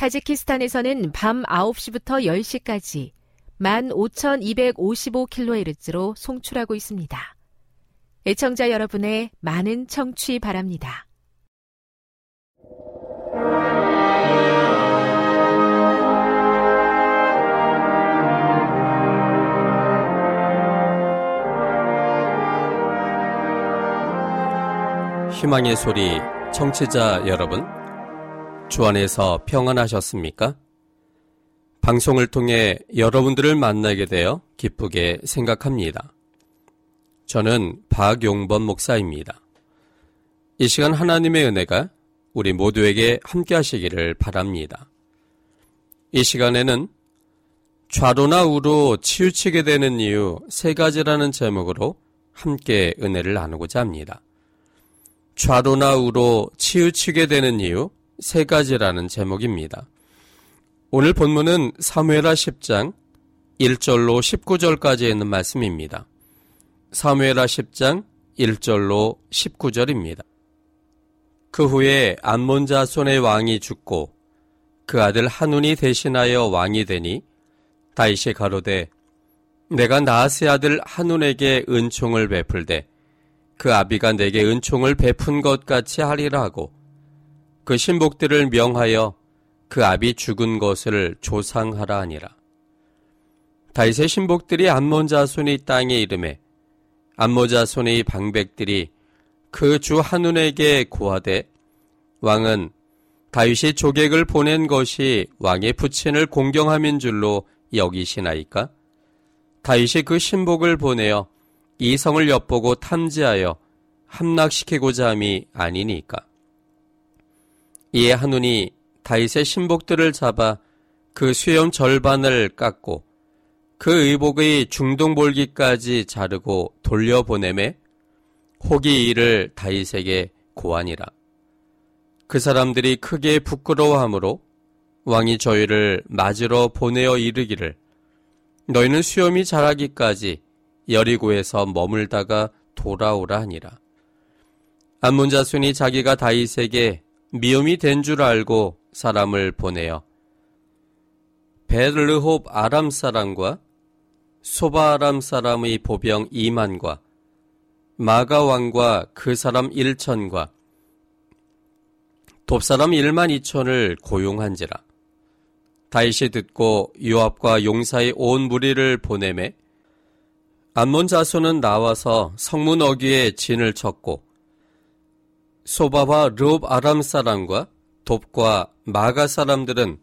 [0.00, 3.10] 타지키스탄에서는 밤 9시부터 10시까지
[3.60, 7.36] 15,255kHz로 송출하고 있습니다.
[8.24, 11.06] 애청자 여러분의 많은 청취 바랍니다.
[25.30, 26.18] 희망의 소리
[26.54, 27.79] 청취자 여러분
[28.70, 30.56] 주 안에서 평안하셨습니까?
[31.80, 36.12] 방송을 통해 여러분들을 만나게 되어 기쁘게 생각합니다.
[37.26, 39.40] 저는 박용범 목사입니다.
[40.58, 41.90] 이 시간 하나님의 은혜가
[42.32, 44.88] 우리 모두에게 함께 하시기를 바랍니다.
[46.12, 46.86] 이 시간에는
[47.88, 51.96] 좌로나 우로 치우치게 되는 이유 세 가지라는 제목으로
[52.32, 54.22] 함께 은혜를 나누고자 합니다.
[55.34, 59.88] 좌로나 우로 치우치게 되는 이유 세 가지라는 제목입니다.
[60.90, 62.92] 오늘 본문은 사무엘하 10장
[63.58, 66.06] 1절로 19절까지 있는 말씀입니다.
[66.92, 68.04] 사무엘하 10장
[68.38, 70.20] 1절로 19절입니다.
[71.50, 74.12] 그 후에 암몬 자손의 왕이 죽고
[74.84, 77.22] 그 아들 한운이 대신하여 왕이 되니
[77.94, 78.90] 다이시 가로되
[79.70, 82.86] 내가 나하스의 아들 한운에게 은총을 베풀되
[83.56, 86.79] 그 아비가 내게 은총을 베푼 것 같이 하리라 하고
[87.64, 89.14] 그 신복들을 명하여
[89.68, 92.36] 그 아비 죽은 것을 조상하라 하니라.
[93.72, 96.40] 다윗의 신복들이 암몬 자손의 땅에 이름에
[97.16, 98.90] 암몬 자손의 방백들이
[99.50, 101.48] 그 주 한운에게 고하되
[102.20, 102.70] 왕은
[103.30, 108.70] 다윗이 조객을 보낸 것이 왕의 부친을 공경함인 줄로 여기시나이까?
[109.62, 111.28] 다윗이 그 신복을 보내어
[111.78, 113.56] 이성을 엿보고 탐지하여
[114.06, 116.26] 함락시키고자 함이 아니니까.
[117.92, 118.70] 이에 한운이
[119.02, 120.58] 다윗의 신복들을 잡아
[121.12, 123.04] 그 수염 절반을 깎고
[123.78, 127.76] 그 의복의 중동볼기까지 자르고 돌려보내매
[128.64, 131.06] 혹이 이를 다윗에게 고하니라.
[132.26, 134.40] 그 사람들이 크게 부끄러워하므로
[135.04, 137.74] 왕이 저희를 맞으러 보내어 이르기를
[138.66, 140.40] 너희는 수염이 자라기까지
[140.88, 143.78] 여리고에서 머물다가 돌아오라 하니라.
[145.30, 150.02] 자손이 자기가 다윗에게 미움이 된 줄 알고 사람을 보내어
[151.68, 153.60] 베르홉 아람 사람과
[154.42, 156.98] 소바 아람 사람의 보병 2만과
[157.96, 160.50] 마가 왕과 그 사람 1천과
[162.46, 164.82] 돕사람 1만 2천을 고용한지라.
[165.90, 169.54] 다윗이 듣고 요압과 용사의 온 무리를 보내매
[170.74, 174.24] 암몬 자손은 나와서 성문 어귀에 진을 쳤고
[175.64, 177.68] 소바와 르옵 아람 사람과
[178.04, 179.98] 돕과 마가 사람들은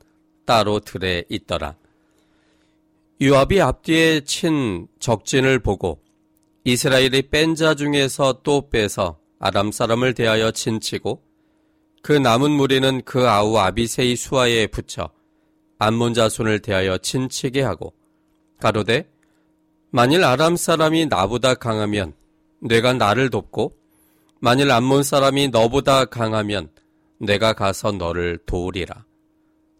[0.46, 1.76] 따로 들에 있더라.
[3.22, 6.00] 요압이 앞뒤에 친 적진을 보고
[6.64, 11.24] 이스라엘이 뺀 자 중에서 또 빼서 아람 사람을 대하여 친치고
[12.04, 15.10] 그 남은 무리는 그 아우 아비세이 수하에 붙여
[15.80, 17.94] 암몬 자손을 대하여 친치게 하고
[18.60, 19.10] 가로되
[19.90, 22.14] 만일 아람 사람이 나보다 강하면
[22.60, 23.74] 내가 나를 돕고
[24.40, 26.70] 만일 암몬 사람이 너보다 강하면
[27.20, 29.06] 내가 가서 너를 도우리라.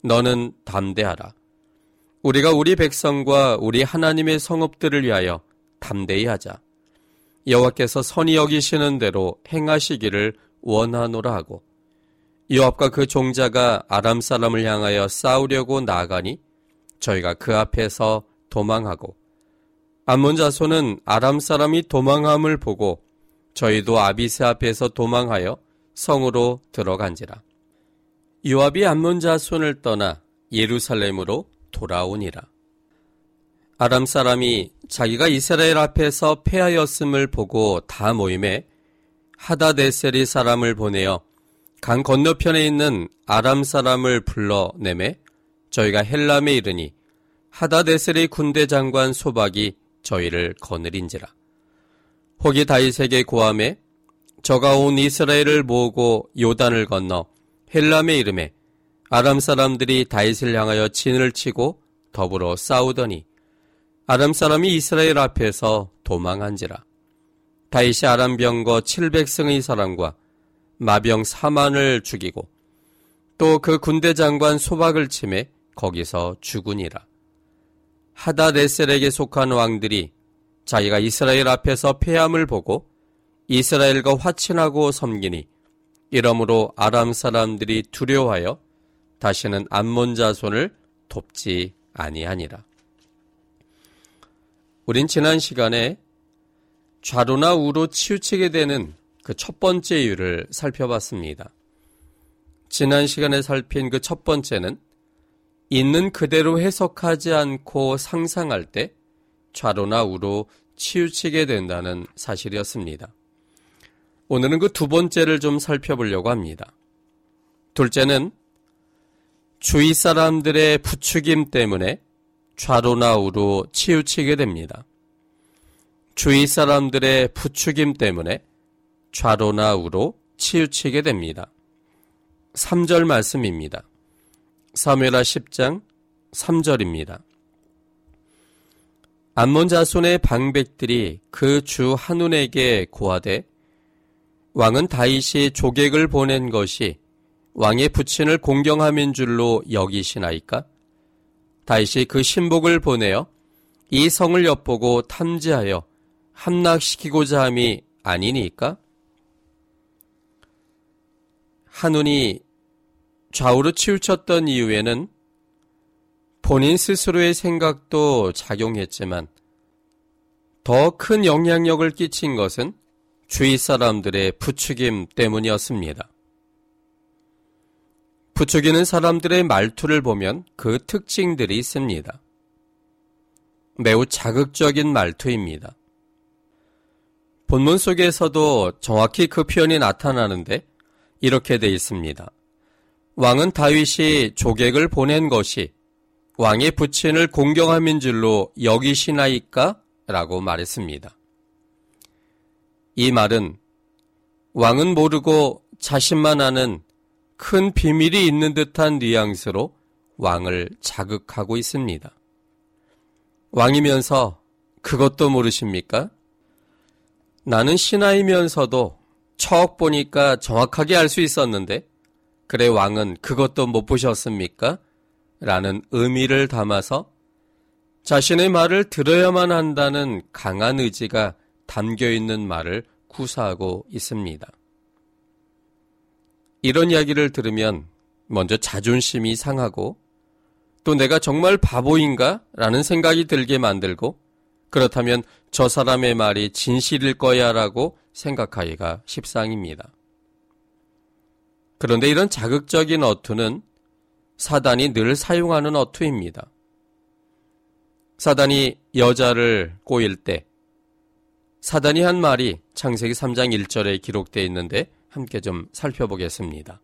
[0.02, 1.34] 너는 담대하라.
[2.24, 5.42] 우리가 우리 백성과 우리 하나님의 성읍들을 위하여
[5.80, 6.60] 담대히 하자.
[7.46, 11.64] 여호와께서 선히 여기시는 대로 행하시기를 원하노라 하고
[12.52, 16.40] 요압과 그 종자가 아람 사람을 향하여 싸우려고 나가니
[17.00, 19.16] 저희가 그 앞에서 도망하고
[20.06, 23.07] 암몬 자손은 아람 사람이 도망함을 보고
[23.58, 25.58] 저희도 아비세 앞에서 도망하여
[25.96, 27.42] 성으로 들어간지라.
[28.46, 30.22] 요압이 암몬 자손을 떠나
[30.52, 32.40] 예루살렘으로 돌아오니라.
[33.80, 38.68] 아람 사람이 자기가 이스라엘 앞에서 패하였음을 보고 다 모임에
[39.40, 41.22] 하다데셀이 사람을 보내어
[41.82, 45.18] 강 건너편에 있는 아람 사람을 불러내매
[45.72, 46.94] 저희가 헬람에 이르니
[47.50, 51.37] 하다데셀의 군대 장관 소박이 저희를 거느린지라.
[52.44, 53.80] 혹이 다윗에게 고함에
[54.44, 57.26] 저가 온 이스라엘을 모으고 요단을 건너
[57.74, 58.54] 헬람의 이름에
[59.10, 61.82] 아람 사람들이 다윗을 향하여 진을 치고
[62.12, 63.26] 더불어 싸우더니
[64.06, 66.84] 아람 사람이 이스라엘 앞에서 도망한지라.
[67.70, 70.16] 다윗이 아람 병거 700승의 사람과
[70.78, 72.48] 마병 4만을 죽이고
[73.38, 77.06] 또 그 군대 장관 소박을 침해 거기서 죽으니라.
[78.14, 80.12] 하다레셀에게 속한 왕들이
[80.68, 82.86] 자기가 이스라엘 앞에서 패함을 보고
[83.48, 85.48] 이스라엘과 화친하고 섬기니
[86.12, 88.60] 이러므로 아람 사람들이 두려워하여
[89.20, 90.76] 다시는 암몬 자손을
[91.08, 92.64] 돕지 아니하니라.
[94.86, 95.98] 우린 지난 시간에
[97.02, 98.94] 좌로나 우로 치우치게 되는
[99.24, 101.50] 그 첫 번째 이유를 살펴봤습니다.
[102.70, 104.80] 지난 시간에 살핀 그 첫 번째는
[105.70, 108.94] 있는 그대로 해석하지 않고 상상할 때
[109.58, 110.46] 좌로나 우로
[110.76, 113.12] 치우치게 된다는 사실이었습니다.
[114.28, 116.74] 오늘은 그 두 번째를 좀 살펴보려고 합니다.
[117.74, 118.32] 둘째는
[119.60, 122.00] 주위 사람들의 부추김 때문에
[122.56, 124.86] 좌로나 우로 치우치게 됩니다.
[126.14, 128.44] 주위 사람들의 부추김 때문에
[129.12, 131.52] 좌로나 우로 치우치게 됩니다.
[132.54, 133.82] 3절 말씀입니다.
[134.76, 135.82] 사무엘하 10장
[136.32, 137.27] 3절입니다.
[139.40, 143.46] 암몬 자손의 방백들이 그 주 한운에게 고하되
[144.56, 146.98] 왕은 다윗이 조객을 보낸 것이
[147.54, 150.66] 왕의 부친을 공경함인 줄로 여기시나이까?
[151.66, 153.28] 다윗이 그 신복을 보내어
[153.92, 155.84] 이 성을 엿보고 탐지하여
[156.34, 158.80] 함락시키고자 함이 아니니까?
[161.66, 162.40] 한운이
[163.34, 165.08] 좌우로 치우쳤던 이유에는
[166.48, 169.28] 본인 스스로의 생각도 작용했지만
[170.64, 172.72] 더 큰 영향력을 끼친 것은
[173.28, 176.10] 주위 사람들의 부추김 때문이었습니다.
[178.34, 182.22] 부추기는 사람들의 말투를 보면 그 특징들이 있습니다.
[183.80, 185.76] 매우 자극적인 말투입니다.
[187.48, 190.66] 본문 속에서도 정확히 그 표현이 나타나는데
[191.20, 192.32] 이렇게 돼 있습니다.
[193.18, 195.76] 왕은 다윗이 조객을 보낸 것이
[196.38, 199.82] 왕의 부친을 공경함인 줄로 여기시나이까?
[200.06, 201.18] 라고 말했습니다.
[202.96, 203.58] 이 말은
[204.54, 206.84] 왕은 모르고 자신만 아는
[207.38, 209.74] 큰 비밀이 있는 듯한 뉘앙스로
[210.18, 212.12] 왕을 자극하고 있습니다.
[213.52, 214.42] 왕이면서
[214.82, 216.12] 그것도 모르십니까?
[217.44, 218.98] 나는 신하이면서도
[219.38, 221.88] 척 보니까 정확하게 알 수 있었는데,
[222.46, 224.80] 그래 왕은 그것도 못 보셨습니까?
[225.40, 227.12] 라는 의미를 담아서
[228.04, 234.48] 자신의 말을 들어야만 한다는 강한 의지가 담겨 있는 말을 구사하고 있습니다.
[236.62, 237.86] 이런 이야기를 들으면
[238.28, 239.98] 먼저 자존심이 상하고
[240.84, 242.42] 또 내가 정말 바보인가?
[242.54, 244.18] 라는 생각이 들게 만들고
[244.70, 249.92] 그렇다면 저 사람의 말이 진실일 거야 라고 생각하기가 십상입니다.
[251.78, 253.62] 그런데 이런 자극적인 어투는
[254.38, 256.52] 사단이 늘 사용하는 어투입니다.
[258.18, 260.46] 사단이 여자를 꼬일 때
[261.62, 266.82] 사단이 한 말이 창세기 3장 1절에 기록되어 있는데 함께 좀 살펴보겠습니다.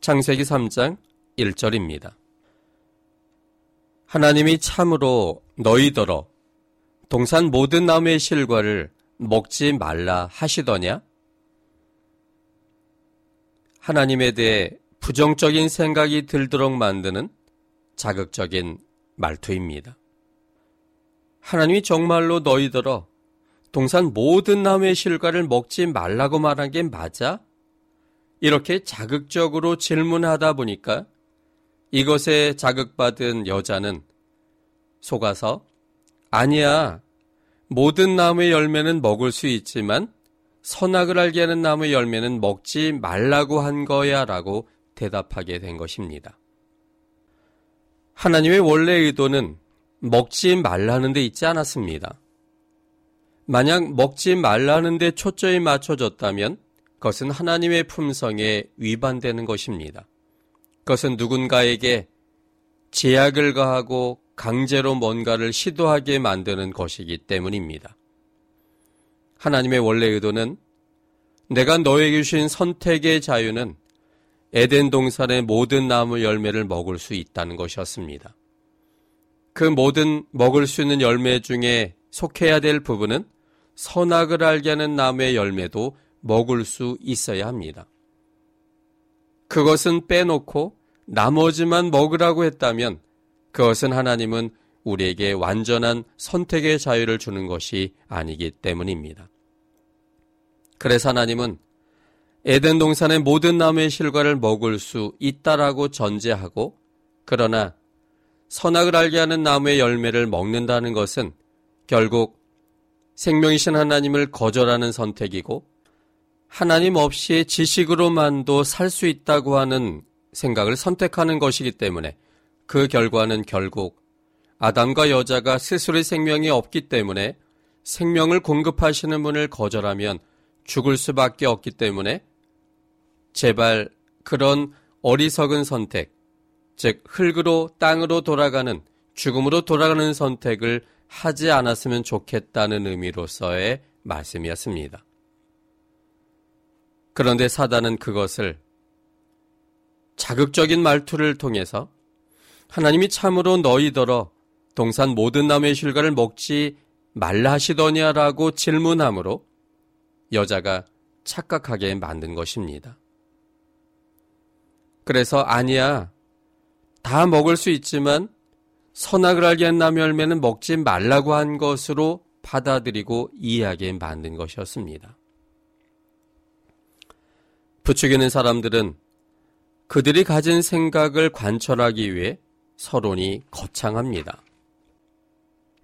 [0.00, 0.96] 창세기 3장
[1.38, 2.14] 1절입니다.
[4.06, 6.26] 하나님이 참으로 너희더러
[7.08, 11.02] 동산 모든 나무의 실과를 먹지 말라 하시더냐?
[13.80, 14.70] 하나님에 대해
[15.04, 17.28] 부정적인 생각이 들도록 만드는
[17.94, 18.78] 자극적인
[19.16, 19.98] 말투입니다.
[21.40, 23.06] 하나님이 정말로 너희더러
[23.70, 27.40] 동산 모든 나무의 실과를 먹지 말라고 말한 게 맞아?
[28.40, 31.04] 이렇게 자극적으로 질문하다 보니까
[31.90, 34.00] 이것에 자극받은 여자는
[35.02, 35.66] 속아서
[36.30, 37.02] 아니야.
[37.68, 40.10] 모든 나무의 열매는 먹을 수 있지만
[40.62, 46.38] 선악을 알게 하는 나무의 열매는 먹지 말라고 한 거야 라고 대답하게 된 것입니다.
[48.14, 49.58] 하나님의 원래 의도는
[49.98, 52.20] 먹지 말라는 데 있지 않았습니다.
[53.46, 56.58] 만약 먹지 말라는 데 초점이 맞춰졌다면
[56.98, 60.06] 그것은 하나님의 품성에 위반되는 것입니다.
[60.78, 62.08] 그것은 누군가에게
[62.90, 67.96] 제약을 가하고 강제로 뭔가를 시도하게 만드는 것이기 때문입니다.
[69.38, 70.56] 하나님의 원래 의도는
[71.50, 73.76] 내가 너에게 주신 선택의 자유는
[74.54, 78.36] 에덴 동산의 모든 나무 열매를 먹을 수 있다는 것이었습니다.
[79.52, 83.24] 그 모든 먹을 수 있는 열매 중에 속해야 될 부분은
[83.74, 87.88] 선악을 알게 하는 나무의 열매도 먹을 수 있어야 합니다.
[89.48, 93.00] 그것은 빼놓고 나머지만 먹으라고 했다면
[93.50, 94.50] 그것은 하나님은
[94.84, 99.28] 우리에게 완전한 선택의 자유를 주는 것이 아니기 때문입니다.
[100.78, 101.58] 그래서 하나님은
[102.46, 106.78] 에덴 동산의 모든 나무의 실과를 먹을 수 있다라고 전제하고
[107.24, 107.74] 그러나
[108.50, 111.32] 선악을 알게 하는 나무의 열매를 먹는다는 것은
[111.86, 112.38] 결국
[113.14, 115.64] 생명이신 하나님을 거절하는 선택이고
[116.46, 122.16] 하나님 없이 지식으로만도 살 수 있다고 하는 생각을 선택하는 것이기 때문에
[122.66, 124.02] 그 결과는 결국
[124.58, 127.36] 아담과 여자가 스스로의 생명이 없기 때문에
[127.84, 130.18] 생명을 공급하시는 분을 거절하면
[130.64, 132.22] 죽을 수밖에 없기 때문에
[133.34, 133.90] 제발
[134.22, 134.72] 그런
[135.02, 136.14] 어리석은 선택,
[136.76, 138.80] 즉 흙으로 땅으로 돌아가는
[139.14, 145.04] 죽음으로 돌아가는 선택을 하지 않았으면 좋겠다는 의미로서의 말씀이었습니다.
[147.12, 148.58] 그런데 사단은 그것을
[150.16, 151.90] 자극적인 말투를 통해서
[152.68, 154.32] 하나님이 참으로 너희더러
[154.74, 156.76] 동산 모든 나무의 실과를 먹지
[157.12, 159.44] 말라 하시더냐라고 질문하므로
[160.32, 160.84] 여자가
[161.22, 162.98] 착각하게 만든 것입니다.
[165.04, 166.10] 그래서 아니야.
[167.02, 168.28] 다 먹을 수 있지만
[168.94, 175.16] 선악을 알게 한 나무 열매는 먹지 말라고 한 것으로 받아들이고 이해하게 만든 것이었습니다.
[177.82, 178.96] 부추기는 사람들은
[179.88, 182.38] 그들이 가진 생각을 관철하기 위해
[182.76, 184.42] 서론이 거창합니다.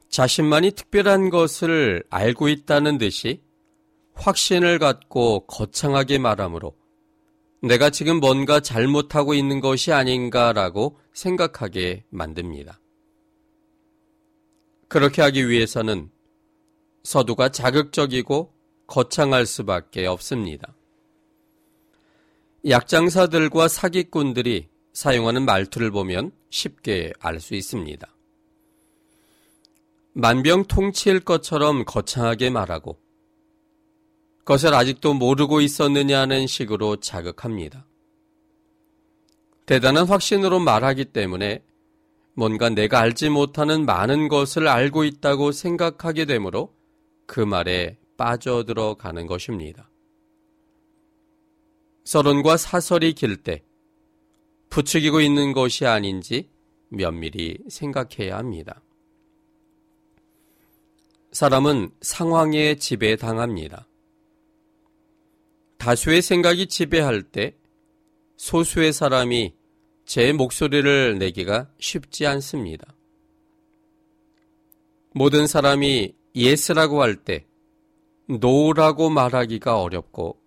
[0.08, 3.42] 자신만이 특별한 것을 알고 있다는 듯이
[4.14, 6.74] 확신을 갖고 거창하게 말하므로
[7.62, 12.81] 내가 지금 뭔가 잘못하고 있는 것이 아닌가라고 생각하게 만듭니다.
[14.88, 16.11] 그렇게 하기 위해서는
[17.02, 18.52] 서두가 자극적이고
[18.87, 20.75] 거창할 수밖에 없습니다.
[22.69, 28.07] 약장사들과 사기꾼들이 사용하는 말투를 보면 쉽게 알 수 있습니다.
[30.12, 33.10] 만병통치일 것처럼 거창하게 말하고 그
[34.50, 37.87] 것을 아직도 모르고 있었느냐는 식으로 자극합니다.
[39.64, 41.62] 대단한 확신으로 말하기 때문에
[42.35, 46.75] 뭔가 내가 알지 못하는 많은 것을 알고 있다고 생각하게 되므로
[47.26, 49.88] 그 말에 빠져들어 가는 것입니다.
[52.04, 53.62] 서론과 사설이 길 때
[54.69, 56.50] 부추기고 있는 것이 아닌지
[56.88, 58.83] 면밀히 생각해야 합니다.
[61.30, 63.87] 사람은 상황에 지배당합니다.
[65.80, 67.56] 다수의 생각이 지배할 때
[68.37, 69.54] 소수의 사람이
[70.04, 72.94] 제 목소리를 내기가 쉽지 않습니다.
[75.14, 77.46] 모든 사람이 yes라고 할 때
[78.28, 80.38] no라고 말하기가 어렵고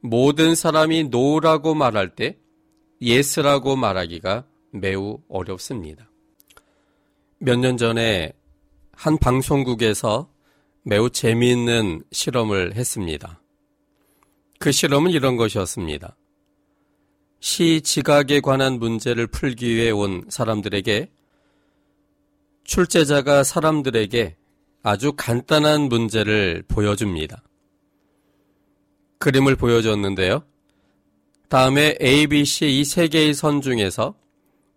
[0.00, 2.36] 모든 사람이 no라고 말할 때
[3.00, 6.10] yes라고 말하기가 매우 어렵습니다.
[7.38, 8.32] 몇 년 전에
[8.92, 10.28] 한 방송국에서
[10.82, 13.40] 매우 재미있는 실험을 했습니다.
[14.58, 16.16] 그 실험은 이런 것이었습니다.
[17.40, 21.10] 시 지각에 관한 문제를 풀기 위해 온 사람들에게
[22.64, 24.36] 출제자가 사람들에게
[24.82, 27.42] 아주 간단한 문제를 보여줍니다.
[29.18, 30.42] 그림을 보여줬는데요.
[31.48, 34.14] 다음에 A, B, C 이 세 개의 선 중에서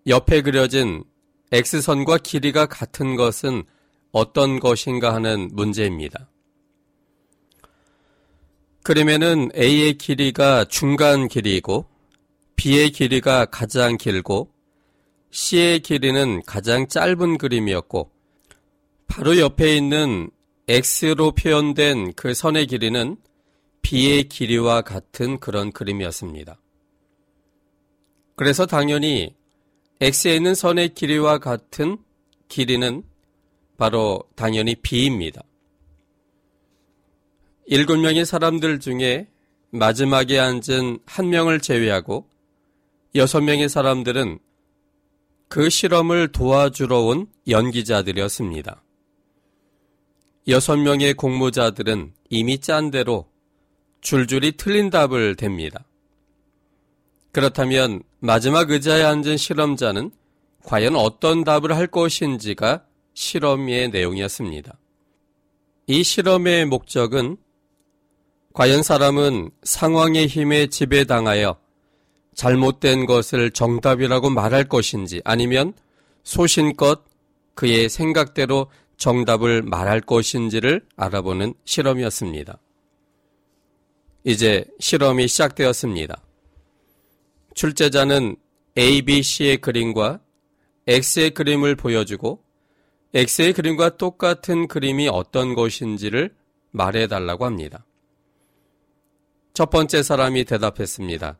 [0.07, 1.03] 옆에 그려진
[1.51, 3.63] X선과 길이가 같은 것은
[4.11, 6.29] 어떤 것인가 하는 문제입니다.
[8.83, 11.85] 그림에는 A의 길이가 중간 길이이고
[12.55, 14.51] B의 길이가 가장 길고
[15.29, 18.11] C의 길이는 가장 짧은 그림이었고
[19.07, 20.29] 바로 옆에 있는
[20.67, 23.17] X로 표현된 그 선의 길이는
[23.81, 26.59] B의 길이와 같은 그런 그림이었습니다.
[28.35, 29.35] 그래서 당연히
[29.99, 31.97] X에 있는 선의 길이와 같은
[32.47, 33.03] 길이는
[33.77, 35.43] 바로 당연히 B입니다.
[37.73, 39.29] 일곱 명의 사람들 중에
[39.69, 42.27] 마지막에 앉은 한 명을 제외하고
[43.15, 44.39] 여섯 명의 사람들은
[45.47, 48.83] 그 실험을 도와주러 온 연기자들이었습니다.
[50.49, 53.29] 여섯 명의 공모자들은 이미 짠 대로
[54.01, 55.85] 줄줄이 틀린 답을 댑니다.
[57.31, 60.11] 그렇다면 마지막 의자에 앉은 실험자는
[60.65, 64.77] 과연 어떤 답을 할 것인지가 실험의 내용이었습니다.
[65.87, 67.37] 이 실험의 목적은
[68.53, 71.57] 과연 사람은 상황의 힘에 지배당하여
[72.35, 75.73] 잘못된 것을 정답이라고 말할 것인지 아니면
[76.23, 77.03] 소신껏
[77.55, 78.67] 그의 생각대로
[78.97, 82.57] 정답을 말할 것인지를 알아보는 실험이었습니다.
[84.23, 86.21] 이제 실험이 시작되었습니다.
[87.55, 88.35] 출제자는
[88.77, 90.19] A, B, C의 그림과
[90.87, 92.43] X의 그림을 보여주고
[93.13, 96.33] X의 그림과 똑같은 그림이 어떤 것인지를
[96.71, 97.85] 말해달라고 합니다.
[99.53, 101.37] 첫 번째 사람이 대답했습니다.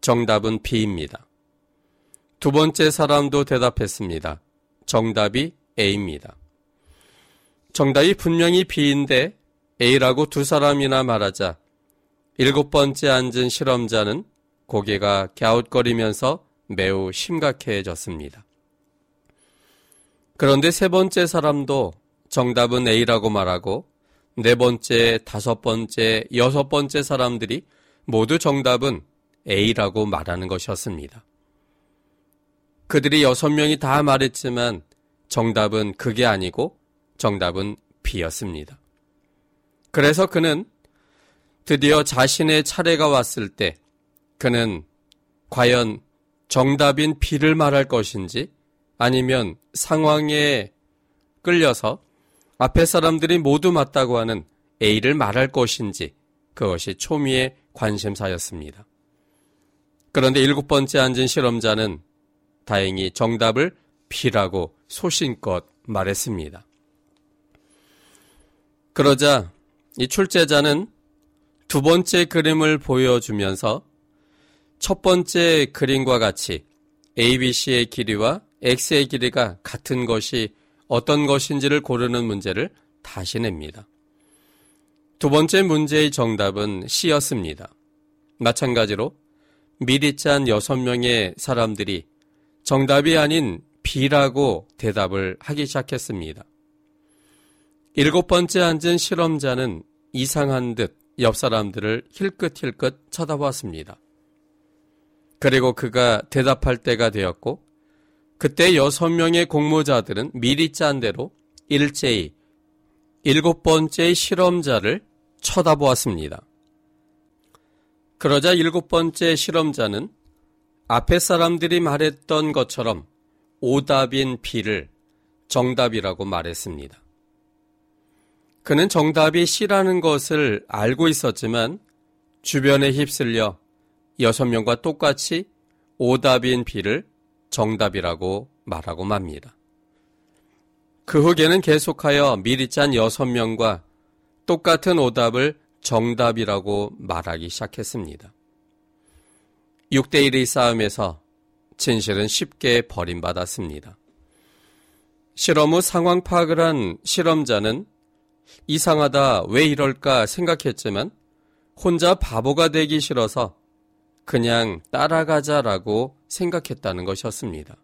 [0.00, 1.26] 정답은 B입니다.
[2.38, 4.40] 두 번째 사람도 대답했습니다.
[4.86, 6.36] 정답이 A입니다.
[7.72, 9.36] 정답이 분명히 B인데
[9.80, 11.58] A라고 두 사람이나 말하자
[12.38, 14.24] 일곱 번째 앉은 실험자는
[14.66, 18.44] 고개가 갸웃거리면서 매우 심각해졌습니다.
[20.36, 21.92] 그런데 세 번째 사람도
[22.28, 23.91] 정답은 A라고 말하고
[24.36, 27.64] 네 번째, 다섯 번째, 여섯 번째 사람들이
[28.04, 29.02] 모두 정답은
[29.48, 31.24] A라고 말하는 것이었습니다.
[32.86, 34.82] 그들이 여섯 명이 다 말했지만
[35.28, 36.78] 정답은 그게 아니고
[37.16, 38.78] 정답은 B였습니다.
[39.90, 40.64] 그래서 그는
[41.64, 43.76] 드디어 자신의 차례가 왔을 때
[44.38, 44.84] 그는
[45.50, 46.00] 과연
[46.48, 48.50] 정답인 B를 말할 것인지
[48.98, 50.72] 아니면 상황에
[51.42, 52.02] 끌려서
[52.62, 54.44] 앞에 사람들이 모두 맞다고 하는
[54.80, 56.14] A를 말할 것인지
[56.54, 58.86] 그것이 초미의 관심사였습니다.
[60.12, 62.00] 그런데 일곱 번째 앉은 실험자는
[62.64, 63.74] 다행히 정답을
[64.08, 66.64] B라고 소신껏 말했습니다.
[68.92, 69.50] 그러자
[69.96, 70.86] 이 출제자는
[71.66, 73.82] 두 번째 그림을 보여주면서
[74.78, 76.64] 첫 번째 그림과 같이
[77.18, 80.54] ABC의 길이와 X의 길이가 같은 것이
[80.92, 82.68] 어떤 것인지를 고르는 문제를
[83.02, 83.88] 다시 냅니다.
[85.18, 87.74] 두 번째 문제의 정답은 C였습니다.
[88.38, 89.16] 마찬가지로
[89.78, 92.04] 미리 짠 여섯 명의 사람들이
[92.64, 96.44] 정답이 아닌 B라고 대답을 하기 시작했습니다.
[97.94, 103.98] 일곱 번째 앉은 실험자는 이상한 듯 옆 사람들을 힐끗힐끗 쳐다보았습니다.
[105.38, 107.62] 그리고 그가 대답할 때가 되었고
[108.42, 111.30] 그때 여섯 명의 공모자들은 미리 짠 대로
[111.68, 112.34] 일제히
[113.22, 115.00] 일곱 번째 실험자를
[115.40, 116.44] 쳐다보았습니다.
[118.18, 120.08] 그러자 일곱 번째 실험자는
[120.88, 123.06] 앞에 사람들이 말했던 것처럼
[123.60, 124.90] 오답인 B를
[125.46, 127.00] 정답이라고 말했습니다.
[128.64, 131.78] 그는 정답이 C라는 것을 알고 있었지만
[132.42, 133.56] 주변에 휩쓸려
[134.18, 135.44] 여섯 명과 똑같이
[135.96, 137.11] 오답인 B를
[137.52, 139.56] 정답이라고 말하고 맙니다.
[141.04, 143.84] 그 후에는 계속하여 미리 짠 여섯 명과
[144.46, 148.32] 똑같은 오답을 정답이라고 말하기 시작했습니다.
[149.92, 151.20] 6대1의 싸움에서
[151.76, 153.98] 진실은 쉽게 버림받았습니다.
[155.34, 157.86] 실험 후 상황 파악을 한 실험자는
[158.66, 161.10] 이상하다, 왜 이럴까 생각했지만
[161.76, 163.56] 혼자 바보가 되기 싫어서
[164.24, 167.76] 그냥 따라가자라고 생각했다는 것이었습니다.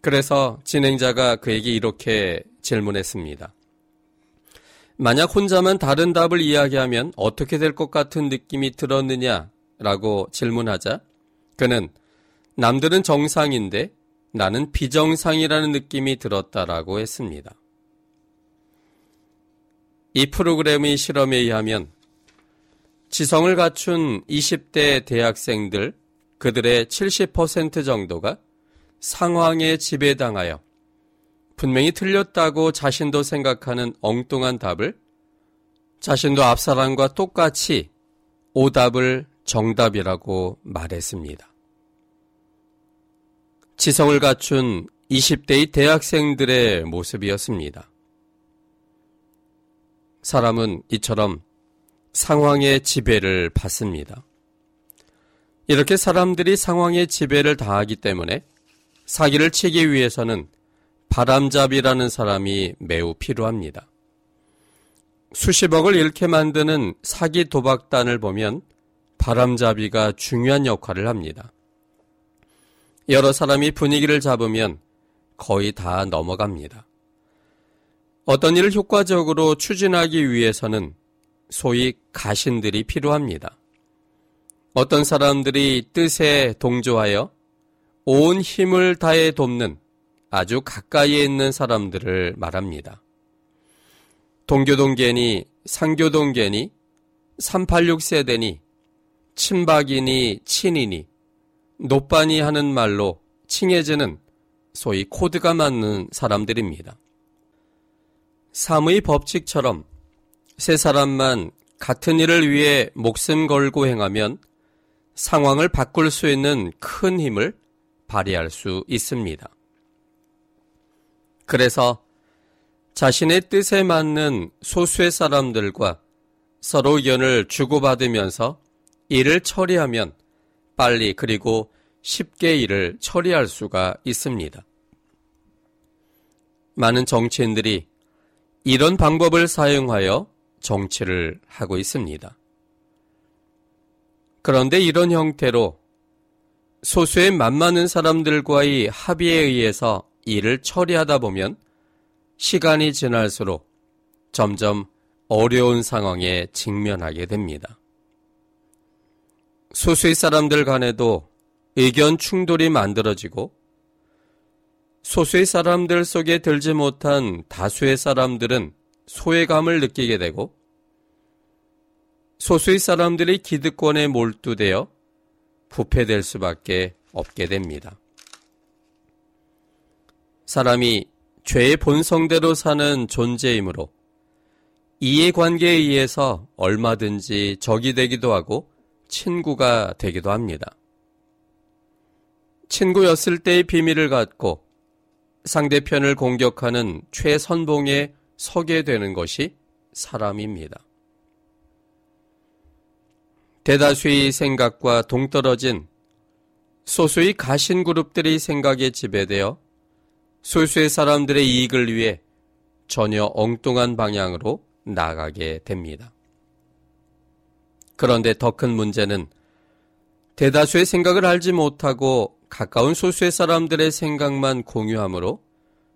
[0.00, 3.52] 그래서 진행자가 그에게 이렇게 질문했습니다.
[4.96, 9.50] 만약 혼자만 다른 답을 이야기하면 어떻게 될 것 같은 느낌이 들었느냐?
[9.78, 11.00] 라고 질문하자
[11.56, 11.88] 그는
[12.56, 13.92] 남들은 정상인데
[14.32, 17.54] 나는 비정상이라는 느낌이 들었다라고 했습니다.
[20.12, 21.90] 이 프로그램의 실험에 의하면
[23.10, 25.94] 지성을 갖춘 20대 대학생들
[26.38, 28.38] 그들의 70% 정도가
[29.00, 30.60] 상황에 지배당하여
[31.56, 34.96] 분명히 틀렸다고 자신도 생각하는 엉뚱한 답을
[35.98, 37.90] 자신도 앞사람과 똑같이
[38.54, 41.52] 오답을 정답이라고 말했습니다.
[43.76, 47.90] 지성을 갖춘 20대의 대학생들의 모습이었습니다.
[50.22, 51.42] 사람은 이처럼
[52.12, 54.24] 상황의 지배를 받습니다.
[55.66, 58.42] 이렇게 사람들이 상황의 지배를 당하기 때문에
[59.06, 60.48] 사기를 치기 위해서는
[61.08, 63.86] 바람잡이라는 사람이 매우 필요합니다.
[65.32, 68.62] 수십억을 잃게 만드는 사기 도박단을 보면
[69.18, 71.52] 바람잡이가 중요한 역할을 합니다.
[73.08, 74.78] 여러 사람이 분위기를 잡으면
[75.36, 76.86] 거의 다 넘어갑니다.
[78.24, 80.94] 어떤 일을 효과적으로 추진하기 위해서는
[81.50, 83.56] 소위 가신들이 필요합니다.
[84.72, 87.30] 어떤 사람들이 뜻에 동조하여
[88.04, 89.78] 온 힘을 다해 돕는
[90.30, 93.02] 아주 가까이에 있는 사람들을 말합니다.
[94.46, 96.72] 동교동계니, 상교동계니,
[97.38, 98.58] 386세대니,
[99.34, 101.06] 친박이니, 친이니,
[101.78, 104.18] 노빠니 하는 말로 칭해지는
[104.72, 106.96] 소위 코드가 맞는 사람들입니다.
[108.52, 109.84] 삼의 법칙처럼
[110.60, 114.36] 세 사람만 같은 일을 위해 목숨 걸고 행하면
[115.14, 117.56] 상황을 바꿀 수 있는 큰 힘을
[118.08, 119.48] 발휘할 수 있습니다.
[121.46, 122.04] 그래서
[122.92, 125.98] 자신의 뜻에 맞는 소수의 사람들과
[126.60, 128.60] 서로 의견을 주고받으면서
[129.08, 130.12] 일을 처리하면
[130.76, 134.62] 빨리 그리고 쉽게 일을 처리할 수가 있습니다.
[136.74, 137.86] 많은 정치인들이
[138.64, 140.28] 이런 방법을 사용하여
[140.60, 142.36] 정치를 하고 있습니다.
[144.42, 145.78] 그런데 이런 형태로
[146.82, 151.56] 소수의 만만한 사람들과의 합의에 의해서 일을 처리하다 보면
[152.38, 153.68] 시간이 지날수록
[154.32, 154.86] 점점
[155.28, 157.78] 어려운 상황에 직면하게 됩니다.
[159.72, 161.28] 소수의 사람들 간에도
[161.76, 163.54] 의견 충돌이 만들어지고
[165.02, 168.72] 소수의 사람들 속에 들지 못한 다수의 사람들은
[169.10, 170.54] 소외감을 느끼게 되고
[172.38, 174.88] 소수의 사람들이 기득권에 몰두되어
[175.68, 177.98] 부패될 수밖에 없게 됩니다.
[180.46, 181.06] 사람이
[181.42, 183.90] 죄의 본성대로 사는 존재이므로
[185.00, 188.70] 이해관계에 의해서 얼마든지 적이 되기도 하고
[189.08, 190.76] 친구가 되기도 합니다.
[192.68, 194.62] 친구였을 때의 비밀을 갖고
[195.44, 199.54] 상대편을 공격하는 최선봉에 서게 되는 것이
[199.92, 200.82] 사람입니다.
[203.64, 205.86] 대다수의 생각과 동떨어진
[206.86, 209.58] 소수의 가신 그룹들의 생각에 지배되어
[210.40, 212.22] 소수의 사람들의 이익을 위해
[212.88, 216.10] 전혀 엉뚱한 방향으로 나가게 됩니다.
[217.96, 219.26] 그런데 더 큰 문제는
[220.36, 225.44] 대다수의 생각을 알지 못하고 가까운 소수의 사람들의 생각만 공유하므로